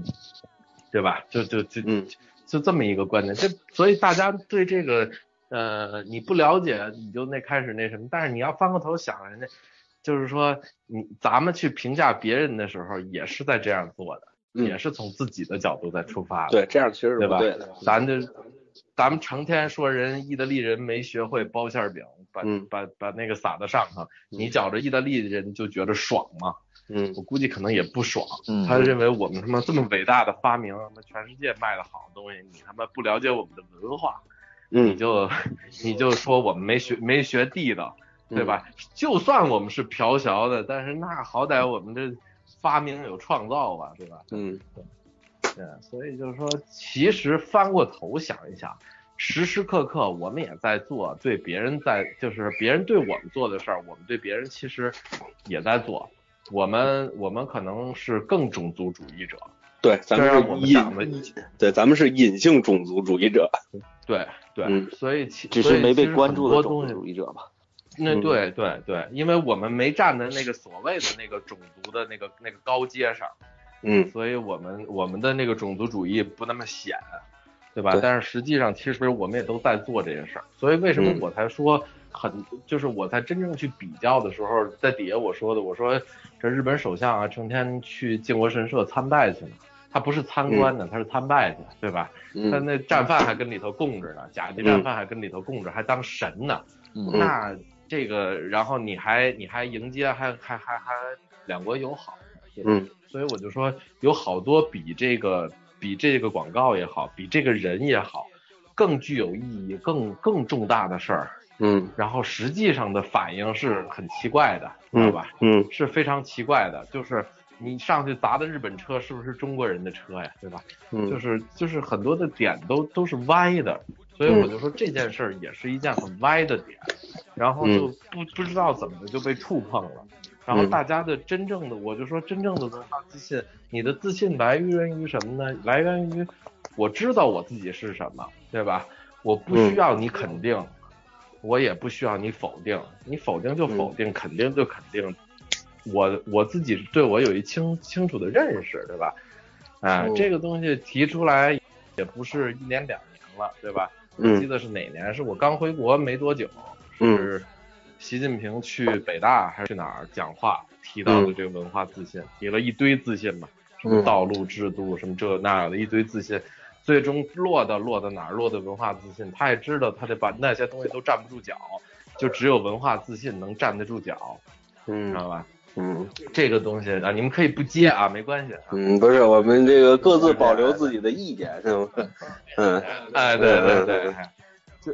[0.91, 1.25] 对吧？
[1.29, 2.07] 就就就嗯
[2.47, 5.11] 就这么一个观点，这所以大家对这个
[5.49, 9.47] 呃你不了解，你就那开始那什么，但是你要翻过头想，人家
[10.07, 14.65] 就是说你咱们去评价别人的时候，也是在这样做的，嗯。
[14.67, 17.39] 也是从自己的角度在出发的，对，这样其实是对吧？
[17.39, 18.21] 不对的，咱就
[18.95, 22.65] 咱们成天说人意大利人没学会包馅儿饼，把、嗯。
[22.71, 26.55] 把把那个撒在上头，你觉着意大利人就觉得爽吗？
[26.89, 27.13] 嗯。
[27.17, 28.65] 我估计可能也不爽，嗯。
[28.65, 34.23] 他认为我们他妈这么伟大的发明，他妈全世界卖的好的东西，你他妈不了解我们的文化，
[34.69, 35.29] 你嗯就
[35.83, 37.97] 你就说我们没学没学地道，
[38.29, 38.65] 对吧？
[38.95, 42.13] 就算我们是嫖嫖的，但是那好歹我们这
[42.61, 44.19] 发明有创造吧，对吧？
[44.31, 44.59] 嗯
[45.55, 48.77] 对，所以就是说，其实翻过头想一想，
[49.17, 54.93] 时时刻刻我们也在做对别人在，就是别人对我们做的事儿，我们对别人其实
[55.47, 56.11] 也在做。
[56.53, 59.39] 我们我们可能是更种族主义者，
[59.81, 61.23] 对，咱们是隐，
[61.59, 63.51] 对，咱们是隐性种族主义者，
[64.07, 67.51] 对对，嗯所以其只是没被关注的种族主义者吧。
[67.99, 73.29] 那嗯对对对，因为我们没站在那个所谓的那个种族的那个那个高阶上，
[73.83, 76.97] 嗯所以我们我们的那个种族主义不那么显，
[77.75, 77.93] 对吧？
[77.93, 80.45] 对但是实际上，其实我们也都在做这件事儿。
[80.57, 82.33] 所以为什么嗯我才说很，
[82.67, 86.01] 就是我在真正去比较的时候，在底下我说的，我说
[86.41, 89.53] 这日本首相啊，成天去靖国神社参拜去呢。
[89.89, 92.11] 他不是参观呢，他是参拜去，对吧？
[92.51, 96.61] 他嗯那战犯还跟里头供着呢，甲级战犯还跟里头供着，还当神呢。
[96.95, 97.55] 嗯那
[97.89, 100.93] 这个，然后你还你还迎接，还还还还
[101.47, 102.19] 两国友好，
[102.65, 108.27] 嗯所以我就说，有好多比这个比这个广告也好，比这个人也好，
[108.75, 115.31] 更具有意义、更更重大的事儿，嗯然后实际上的反应是很奇怪的，知道吧？
[115.41, 117.25] 嗯是非常奇怪的，就是
[117.59, 120.31] 你上去砸的日本车是不是中国人的车呀？
[120.41, 120.61] 对吧？
[120.93, 123.81] 嗯，就是就是很多的点都都是歪的，
[124.17, 126.79] 所以我就说这件事儿也是一件很歪的点，
[127.35, 130.05] 然后就不不知道怎么的就被触碰了。
[130.45, 135.59] 然后嗯大家的真正的，我就说真正的文化自信，你的自信来源于什么呢？
[135.65, 136.27] 来源于
[136.77, 138.87] 我知道我自己是什么，对吧？
[139.23, 140.57] 我不需要你肯定，
[141.41, 145.15] 我也不需要你否定，你否定就否定，肯定就肯定。
[145.93, 149.13] 我我自己对我有一清清楚的认识，对吧？
[149.81, 151.61] 啊、嗯这个东西提出来
[151.97, 153.91] 也不是一年两年了，对吧？
[154.17, 155.15] 我记嗯得是哪年？
[155.15, 156.49] 是我刚回国没多久，
[157.01, 157.45] 嗯是
[157.99, 163.49] 习近平去北大还是去哪儿讲话提到的这个文化自信，提了一堆自信嘛，
[163.81, 166.41] 什么嗯道路制度，什么这那的一堆自信，
[166.83, 168.33] 最终落到落到哪儿？
[168.33, 169.31] 落到文化自信。
[169.33, 171.57] 他也知道，他得把那些东西都站不住脚，
[172.19, 174.39] 就只有文化自信能站得住脚，
[174.85, 175.47] 知嗯道吧？
[175.77, 176.09] 嗯。
[176.33, 178.61] 这个东西啊，你们可以不接啊，没关系啊。
[178.73, 181.89] 嗯，不是，我们这个各自保留自己的意见，是吗？
[182.59, 182.83] 嗯。
[183.15, 184.15] 哎，对对对对，
[184.83, 184.93] 这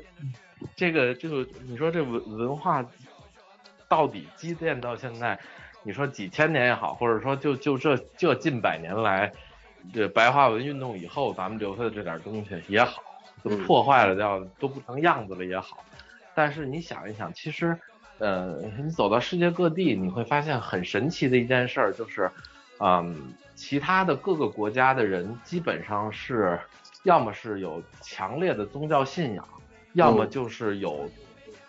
[0.76, 2.84] 这个这个，你说这文文化
[3.88, 5.38] 到底积淀到现在，
[5.82, 9.32] 你说几千年也好，或者说就就这这近百年来，
[9.92, 13.02] 这白话文运动以后，咱们留下的这点东西也好，
[13.42, 15.84] 都嗯破坏了掉都不成样子了也好，
[16.34, 17.76] 但是你想一想，其实，
[18.18, 22.30] 呃，你走到世界各地，你会发现很神奇的一件事儿，就是，
[22.78, 26.60] 嗯，其他的各个国家的人基本上是，
[27.02, 29.44] 要么是有强烈的宗教信仰，
[29.94, 30.30] 要么嗯。
[30.30, 31.08] 就是有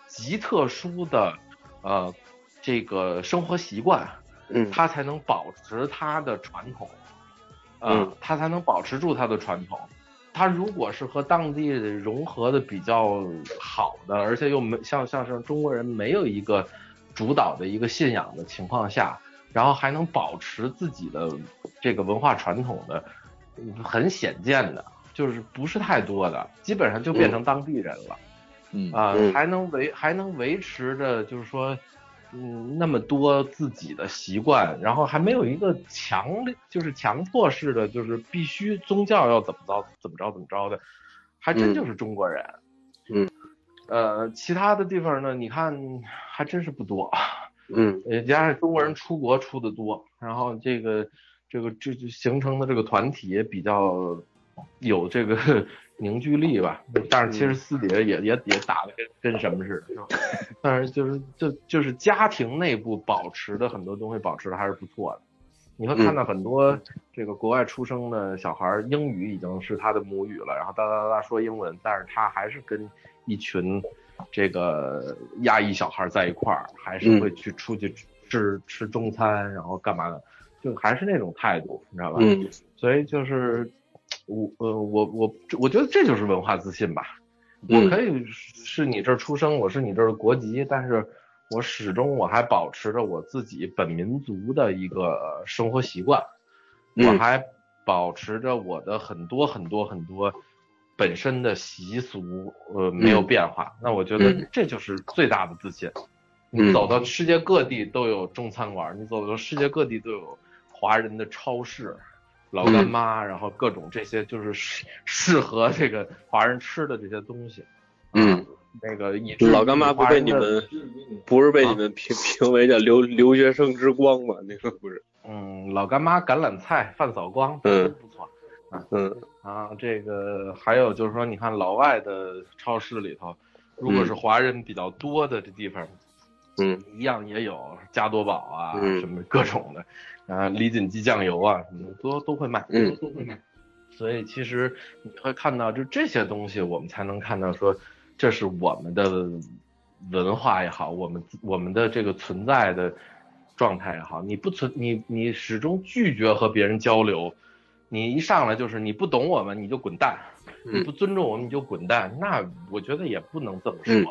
[0.06, 1.36] 极特殊的，
[1.82, 2.14] 呃，
[2.62, 4.08] 这个生活习惯，
[4.48, 4.70] 嗯。
[4.70, 6.88] 他才能保持他的传统，
[7.80, 8.16] 啊、嗯。
[8.20, 9.78] 他才能保持住他的传统。
[10.34, 13.24] 他如果是和当地融合的比较
[13.60, 16.66] 好的，而且又没像像是中国人没有一个
[17.14, 19.16] 主导的一个信仰的情况下，
[19.52, 21.30] 然后还能保持自己的
[21.80, 23.02] 这个文化传统的，
[23.56, 28.18] 嗯很显见的，就是不是太多的，基本上就变成当地人了。
[28.72, 28.92] 嗯。
[28.92, 29.32] 啊、嗯。
[29.32, 31.78] 还能维还能维持着，就是说，
[32.34, 40.80] 嗯，那么多自己的习惯，然后还没有一个强烈，就是强迫式的，就是必须宗教要怎么着怎么着怎么着的，
[41.38, 41.74] 还真嗯。
[41.74, 42.44] 就是中国人。
[43.10, 43.28] 嗯，
[43.88, 45.78] 呃，其他的地方呢，你看
[46.32, 47.10] 还真是不多，
[47.72, 48.02] 嗯。
[48.10, 51.08] 呃，加上中国人出国出的多，然后这个
[51.48, 54.20] 这个这就形成的这个团体也比较
[54.80, 55.36] 有这个
[55.96, 56.82] 凝聚力吧。
[57.10, 60.18] 但是其实私底下也也也打的跟跟什么似的，
[60.60, 65.20] 但是就是就就是家庭内部保持的很多东西保持的还是不错的。
[65.76, 66.78] 你会看到很多
[67.12, 72.88] 这个国外出生的小孩儿，英语已经是他的母语了，然后哒哒哒哒说英文，但是他还是跟
[73.26, 73.82] 一群
[74.30, 77.92] 这个亚裔小孩儿在一块儿，还是会去出去
[78.28, 80.22] 吃吃中餐，然后干嘛的，
[80.62, 82.18] 就还是那种态度，你知道吧？
[82.20, 83.68] 嗯所以就是
[84.26, 87.02] 我呃我我我觉得这就是文化自信吧。
[87.68, 91.06] 嗯我可以是你这儿出生，我是你这儿的国籍，但是
[91.50, 96.22] 我始终我还保持着我自己本民族的一个生活习惯，
[96.96, 97.42] 嗯我还
[97.86, 100.30] 保持着我的很多很多很多
[100.94, 103.72] 本身的习俗，呃，没有变化。
[103.82, 105.90] 那我觉得嗯这就是最大的自信。
[106.50, 110.38] 嗯你走到世界各地都有中餐馆，你走到世界各地都有
[110.70, 111.96] 华人的超市。
[112.54, 117.64] 老干妈，然后各种这些就是适适合这个华人吃的这些东西。
[118.12, 118.46] 嗯，
[118.80, 120.62] 那个以至于老干妈不被你们
[121.26, 124.36] 不是被你们评评为叫留留学生之光吗？
[124.46, 128.30] 那个不是， 嗯，老干妈、橄榄菜、饭扫光，嗯不错。
[128.92, 133.36] 嗯啊，这个还有就是说，你看老外的超市里头，
[133.76, 135.86] 如果是华人比较多的这地方，
[136.58, 136.80] 嗯。
[136.96, 139.00] 一样也有加多宝啊，嗯。
[139.00, 142.94] 什么各种的，啊，李锦记酱油啊，什么的都都会卖，嗯。
[142.96, 143.38] 都会卖。
[143.90, 147.76] 所以其实你会看到，就这些东西，我们才能看到说，
[148.18, 149.30] 这是我们的
[150.10, 152.92] 文化也好，我们我们的这个存在的
[153.56, 157.32] 状态也好，你不存你你始终拒绝和别人交流，
[157.88, 160.18] 你一上来就是你不懂我们你就滚蛋，
[160.66, 160.74] 嗯。
[160.74, 163.94] 你不尊重我们你就滚蛋，那我觉得也不能这么说。
[163.94, 164.06] 嗯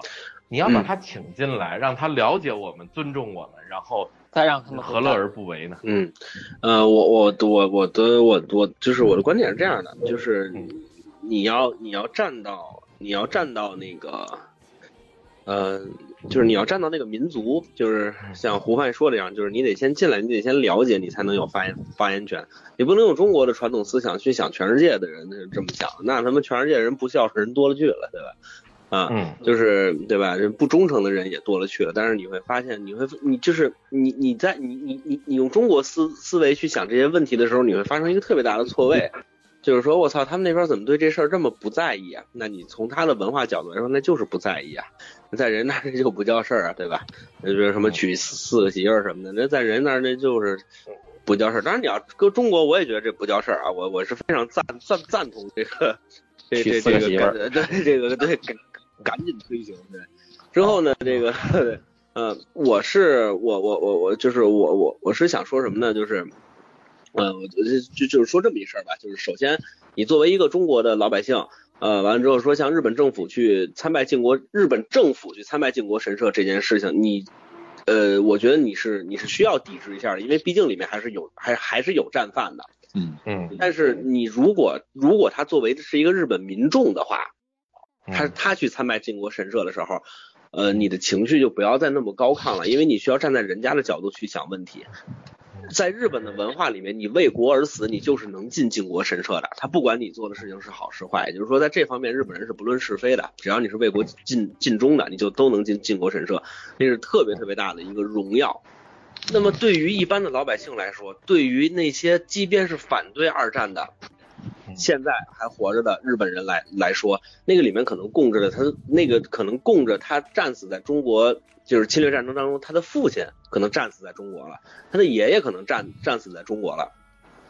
[0.54, 5.80] 你要把他请进来，让他了解我们，尊重我们，然后再让他们何乐而不为呢？
[5.82, 6.14] 嗯，
[6.62, 10.70] 呃，我我我我的我我就是我的观点是这样的，就是嗯
[11.24, 14.38] 你要你要站到你要站到那个
[15.46, 15.82] 呃，
[16.30, 22.46] 就是你要站到那个民族，就是像胡范说的这样，就是你得先进来，你得先了解，你才能有发言发言权。
[22.78, 28.28] 你不能用中国的传统思想去想全世界的人这么想，那他妈全世界人不孝顺人多了去了，对吧？
[28.94, 30.36] 啊，嗯就是对吧？
[30.36, 31.92] 人不忠诚的人也多了去了。
[31.96, 39.12] 但是你会发现，你会你就是你你在你你你你用中国思思维去想这些问题的时候，你会发生一个特别大的错位，
[39.64, 42.24] 就是说我操，他们那边怎么对这事儿这么不在意啊？
[42.34, 44.86] 那你从他的文化角度来说，那就是不在意啊。
[45.36, 47.08] 在人那儿 就不叫事儿啊，对吧？
[47.44, 50.60] 就比如什么娶四四个媳妇儿什么的，那在人那儿那就是
[51.26, 51.62] 不叫事儿。
[51.64, 53.72] 当然你要搁中国，我也觉得这不叫事儿啊。
[53.72, 55.98] 我我是非常赞赞赞同这个
[56.52, 58.40] 这娶这这个对这个对
[59.04, 60.02] 赶赶紧推行对。
[60.52, 61.34] 之后呢，这个
[62.14, 65.94] 呃，我是我我我我就是我我我是想说什么呢？
[65.94, 66.26] 就是。
[67.16, 67.64] 呃，我就
[67.96, 69.62] 就就是说这么一事儿吧，就是首先，
[69.94, 71.46] 你作为一个中国的老百姓，
[71.78, 77.26] 呃，完了之后说向日本政府去参拜靖国，日本政府去参拜靖国神社这件事情，你，
[77.86, 82.64] 呃，我觉得你是你是需要抵制一下的，因为毕竟里面还是有还还是有战犯的。
[82.96, 87.36] 嗯嗯但是你如果如果他作为是一个日本民众的话，
[88.06, 90.04] 他他去参拜靖国神社的时候，
[90.52, 94.86] 呃，你的情绪就不要再那么高亢了，因为你需要站在人家的角度去想问题。
[95.72, 99.50] 在日本的文化里面，你为国而死，你就是能进靖国神社的。
[99.56, 106.44] 他不管你做的事情是好是坏，也就是说，在这方面日本人是不论是非的，只要你是为国尽尽忠的，你就都能进靖国神社，
[106.78, 108.62] 那是特别特别大的一个荣耀。
[109.32, 113.94] 那么对于一般的老百姓来说，对于那些即便是反对二战的，
[114.76, 124.60] 现在还活着的日本人来来说，那个里面可能供着的他那个可能供着他战死在中国，就是侵略战争当中，他的父亲可能战死在中国了，
[124.92, 126.92] 他的爷爷可能战战死在中国了。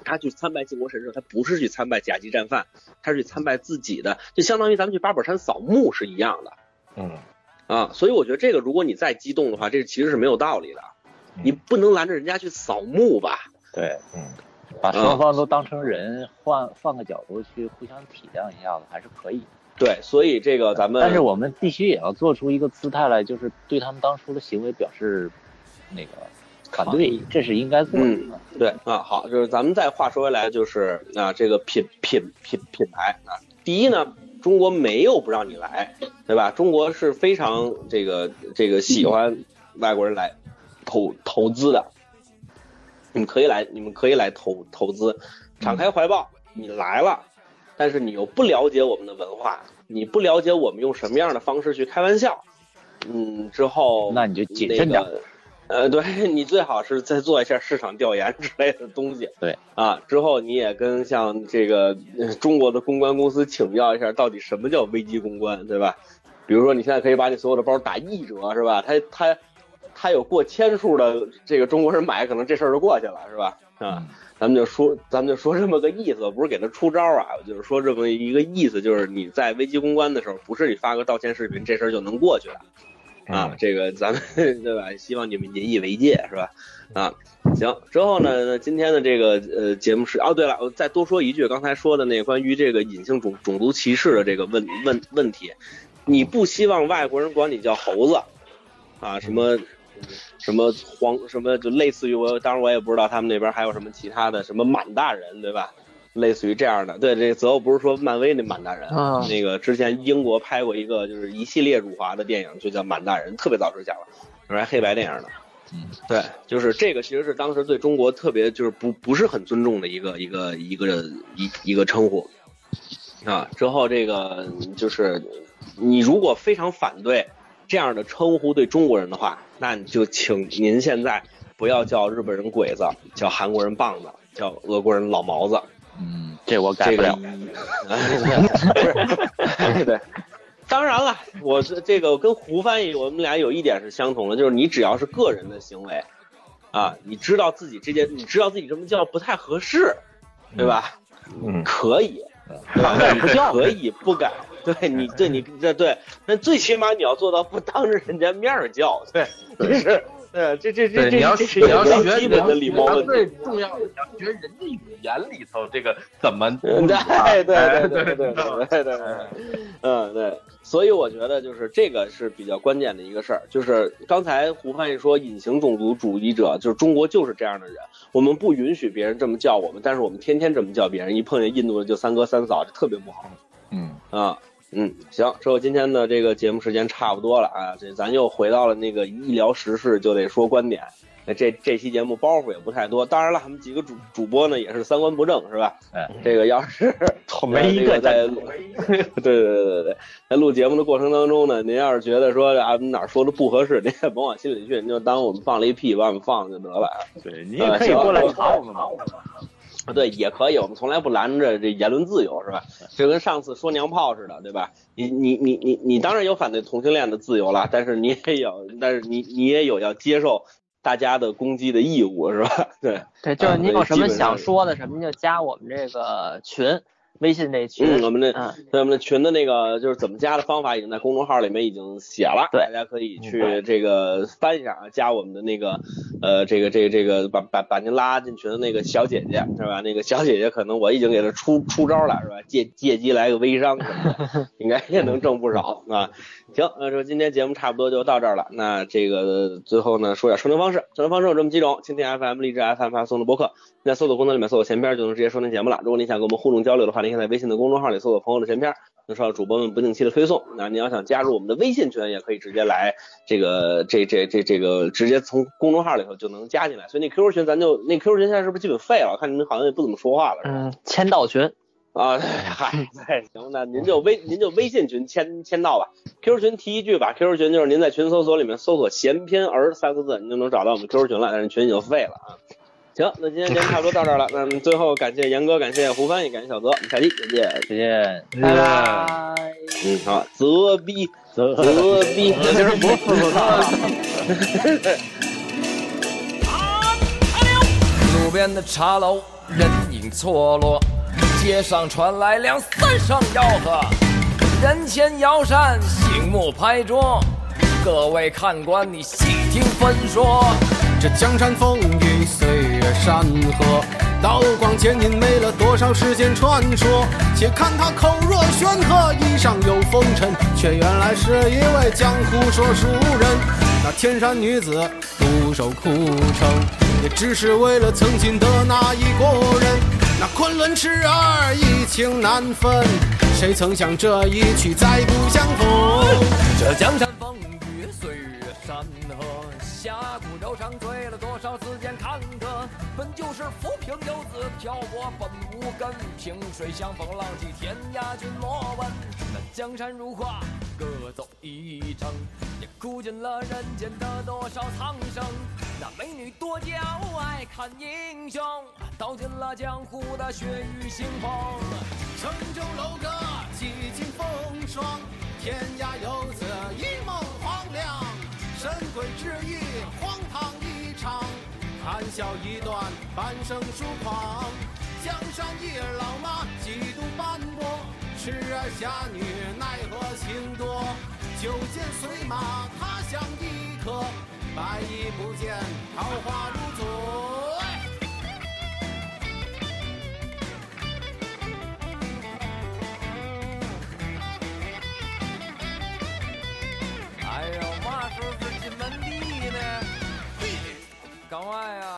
[0.06, 2.68] 他去参拜靖国神社，他不是去参拜甲级战犯，
[3.02, 6.54] 他是去参拜自己的，就相当于咱们去八宝山扫墓是一样的
[6.98, 7.18] 嗯
[7.68, 7.91] 啊。
[7.94, 10.82] 所以我觉得这个，如果你再激动的话，这其实是没有道理的。
[11.41, 13.39] 你不能拦着人家去扫墓吧？
[13.74, 14.22] 对，嗯
[14.82, 19.41] 把双方都当成人，换换个角度去互相体谅一下子，还是可以。
[19.78, 25.32] 对，所以这个咱们，但是我们必须也要做出一个姿态来，就是对他们当初的行为表示
[25.89, 26.11] 那个
[26.69, 28.05] 反对，这是应该做的。
[28.05, 34.13] 嗯对啊，好，就是咱们再话说回来，就是啊，这个品品品品牌啊，第一呢，
[34.43, 35.95] 中国没有不让你来，
[36.28, 36.51] 对吧？
[36.51, 39.43] 中国是非常这个这个喜欢
[39.80, 40.36] 外国人来
[40.86, 41.84] 投投资的，
[43.14, 45.18] 你们可以来，你们可以来投投资，
[45.59, 47.20] 敞开怀抱，你来了，
[47.78, 52.43] 但是你又不了解我们的文化，你不了解我们用什么样的方式去开玩笑，
[53.07, 55.22] 嗯，之后那你就谨慎点那个
[55.68, 59.30] 呃，对 你最好是再做一下市场调研之类的东西。
[59.39, 65.97] 对啊，之后你也跟像这个、呃中国的公关公司请教一下，到底什么叫危机公关，对吧？
[66.45, 68.84] 比如说你现在可以把你所有的包打一折，是吧？
[68.86, 69.38] 他他
[70.04, 73.58] 他有过千数的这个中国人买，可能这事儿就过去了，是吧？
[73.78, 74.06] 啊，
[74.38, 83.34] 咱们就说咱们就说这么个意思，不是给他出招啊，就是说这么一个意思，就是你在危机公关的时候，不是你发个道歉视频，这事儿就能过去的。
[83.34, 84.22] 啊，这个咱们
[84.62, 84.93] 对吧？
[84.97, 86.51] 希望你们引以为戒，是吧？
[86.91, 87.14] 啊，
[87.56, 95.54] 行，之后呢，今天的这个呃节目是哦，对了，我再多说一句，刚才说的那关于这个隐性种种族歧视的这个问问问题，
[96.04, 98.22] 你不希望外国人管你叫猴子
[98.99, 99.22] 啊？
[99.22, 99.58] 什么
[100.39, 105.74] 什么黄什么就类似于我，当然我也不知道他们那边还有什么其他的什么满大人，对吧？
[106.14, 114.02] 类似于这样的，对，这个择偶不是说漫威那满大人，啊那个之前英国拍过一个就是一系列辱华的电影，就叫满大人，特别早之前了，
[114.48, 115.28] 就是还黑白电影呢。
[115.74, 121.04] 嗯，对，就是这个其实是当时对中国特别就是不不是很尊重的一个一个一个
[121.36, 122.30] 一一个称呼
[123.26, 123.50] 啊。
[123.58, 125.20] 之后这个就是
[125.76, 127.28] 你如果非常反对
[127.74, 131.24] 这样的称呼对中国人的话，那你就请您现在
[131.57, 135.59] 不要叫日本人鬼子，叫韩国人棒子，叫俄国人老毛子。
[135.99, 137.15] 嗯，这我改不了。
[137.15, 137.95] 不
[139.74, 139.99] 是，对。
[140.67, 146.03] 当然了，我是这个跟胡翻译，我们俩有一点是相同的，就是你只要是个人的行为，
[146.69, 149.95] 啊，你知道自己这件，你知道自己这么叫不太合适，
[150.55, 150.99] 对吧？
[151.43, 152.24] 嗯可以，
[152.76, 152.95] 对吧？
[153.11, 154.32] 你可以不改，
[154.80, 159.26] 对你对你这 对那最起码你要做到不当着人家面儿叫对
[159.59, 168.97] 就是对这这这这你要是基本的礼貌问题最重要的你要学人家语言里头这个怎么对对对对对对对对
[169.82, 170.39] 嗯对。
[170.64, 177.76] 所以我觉得就是这个是比较关键的一个事儿就是刚才胡潘也说隐形种族主义者就是中国就是这样的人
[178.14, 183.30] 我们不允许别人这么叫我们但是我们天天这么叫别人一碰见印度的就三哥三嫂就特别不好
[183.72, 183.93] 嗯。
[184.09, 184.38] 啊
[184.76, 190.84] 嗯，行，之后今天的这个节目时间差不多了啊，这咱又回到了那个一聊时事就得说观点。
[191.26, 195.74] 那这这期节目包袱也不太多，当然了，我们几个主主播呢也是三观不正，是吧？
[195.93, 196.93] 哎，这个要是
[197.47, 198.41] 没一个在录，
[198.86, 199.97] 对对对对对，
[200.30, 206.89] 在录节目的过程当中呢，您要是觉得说啊哪儿说的不合适，您也甭往心里去，您就当我们放了一屁，把我们放了就得了。
[207.24, 208.82] 对你也可以过来查我们嘛。
[209.86, 212.63] 啊，对，也可以，我们从来不拦着这言论自由，是吧？
[212.95, 214.71] 就跟上次说娘炮似的，对吧？
[214.95, 220.45] 你你你你你当然有反对同性恋的自由了，但是你也有，但是你你也有要接受
[220.81, 222.69] 大家的攻击的义务，是吧？
[222.81, 226.81] 对对，就是你有什么想说的什么，就加我们这个群，
[227.20, 227.88] 微信那群。
[227.88, 235.80] 嗯，我们的嗯，对我们的群的那个就是怎么加的方法，已经在公众号里面已经写了，对大家可以去这个翻一下啊，加我们的那个
[236.22, 239.82] 呃这个这个这个把把把您拉进群的那个小姐姐是吧？
[239.82, 242.36] 那个小姐姐可能我已经给她出出招了是吧？
[242.47, 246.09] 借借机来个微商什么的， 应该也能挣不少啊。
[246.53, 248.47] 行，那说今天节目差不多就到这儿了。
[248.51, 253.51] 那这个最后呢，说点收听方式，收听方式有这么几种：蜻蜓 FM、荔枝 FM 发送的播客。
[253.84, 255.82] 在搜索功能里面搜索前边就能直接收听节目了。
[255.84, 258.74] 如果你想跟我们互动交流的话，您可以在微信的公众号里搜索朋友的闲篇，
[259.08, 260.41] 能收到主播们不定期的推送。
[260.58, 262.95] 那您要想加入我们的微信群，也可以直接来
[263.28, 266.88] 这个这这这这个直接从公众号里头就能加进来。
[266.88, 269.12] 所以那 QQ 群咱就那 QQ 群现在是不是基本废了？
[269.14, 270.41] 我看你们好像也不怎么说话了。
[270.45, 271.51] 嗯，签到群。
[271.93, 272.72] 啊， 嗨，
[273.08, 275.91] 对，行，那您就微您就微信群签签到吧
[276.24, 282.34] ，QQ 群提一句吧，QQ 群就是您在群搜索里面搜索“闲篇儿”三个字，您就能找到我们 QQ 群了，但是群已经废了啊。
[282.96, 287.62] 行，那今天节目差不多到这儿了， 那么最后感谢严哥，感谢胡翻译，感谢小泽，我们下期再见。
[287.68, 288.24] 再见。
[288.39, 289.36] 拜拜。
[289.84, 291.56] 嗯，好，泽逼，泽
[292.14, 294.98] 逼，这是不负责的。
[298.14, 300.80] 路边的茶楼人影错落，
[301.41, 303.82] 街上传来两三声吆喝，
[304.62, 307.20] 人前摇扇，醒目拍桌，
[307.84, 310.46] 各位看官你细听分说。
[311.02, 313.21] 这江山风雨，岁月山
[313.57, 313.81] 河，
[314.21, 317.05] 刀光剑影，没了多少世间传说。
[317.34, 322.88] 且看他口若悬河，衣上有风尘，却原来是一位江湖说书
[323.19, 323.29] 人。
[323.84, 326.49] 那天山女子独守枯城，
[327.01, 329.79] 也只是为了曾经的那一个人。
[330.19, 332.86] 那昆仑痴儿一情难分，
[333.39, 336.05] 谁曾想这一去再不相逢？
[336.59, 337.07] 这江山
[343.52, 348.91] 浮萍游子漂泊本无根，萍水相逢浪迹天涯君莫问。
[349.34, 350.39] 那江山如画，
[350.78, 352.10] 各走一程，
[352.62, 355.24] 也哭尽了人间的多少苍生。
[355.80, 356.68] 那美女多娇，
[357.20, 358.41] 爱看英雄，
[358.98, 360.46] 道尽了江湖的血
[360.80, 361.32] 雨腥风。
[362.20, 363.10] 城中楼阁，
[363.58, 364.26] 几经风
[364.68, 365.00] 霜，
[365.41, 366.46] 天涯游子
[366.78, 368.04] 一梦黄粱。
[368.58, 369.58] 神鬼之意，
[370.00, 371.22] 荒唐一场，
[371.84, 374.49] 谈笑一段，半生疏狂。
[375.03, 377.61] 江山一儿老妈，几度斑驳，
[378.17, 379.19] 痴儿侠女
[379.59, 380.86] 奈何情多。
[381.41, 384.05] 酒剑随马，他乡异客，
[384.55, 385.57] 白衣不见
[385.93, 386.81] 桃花如昨。
[397.27, 398.53] 哎呦，嘛事儿？
[401.34, 401.89] 墙外啊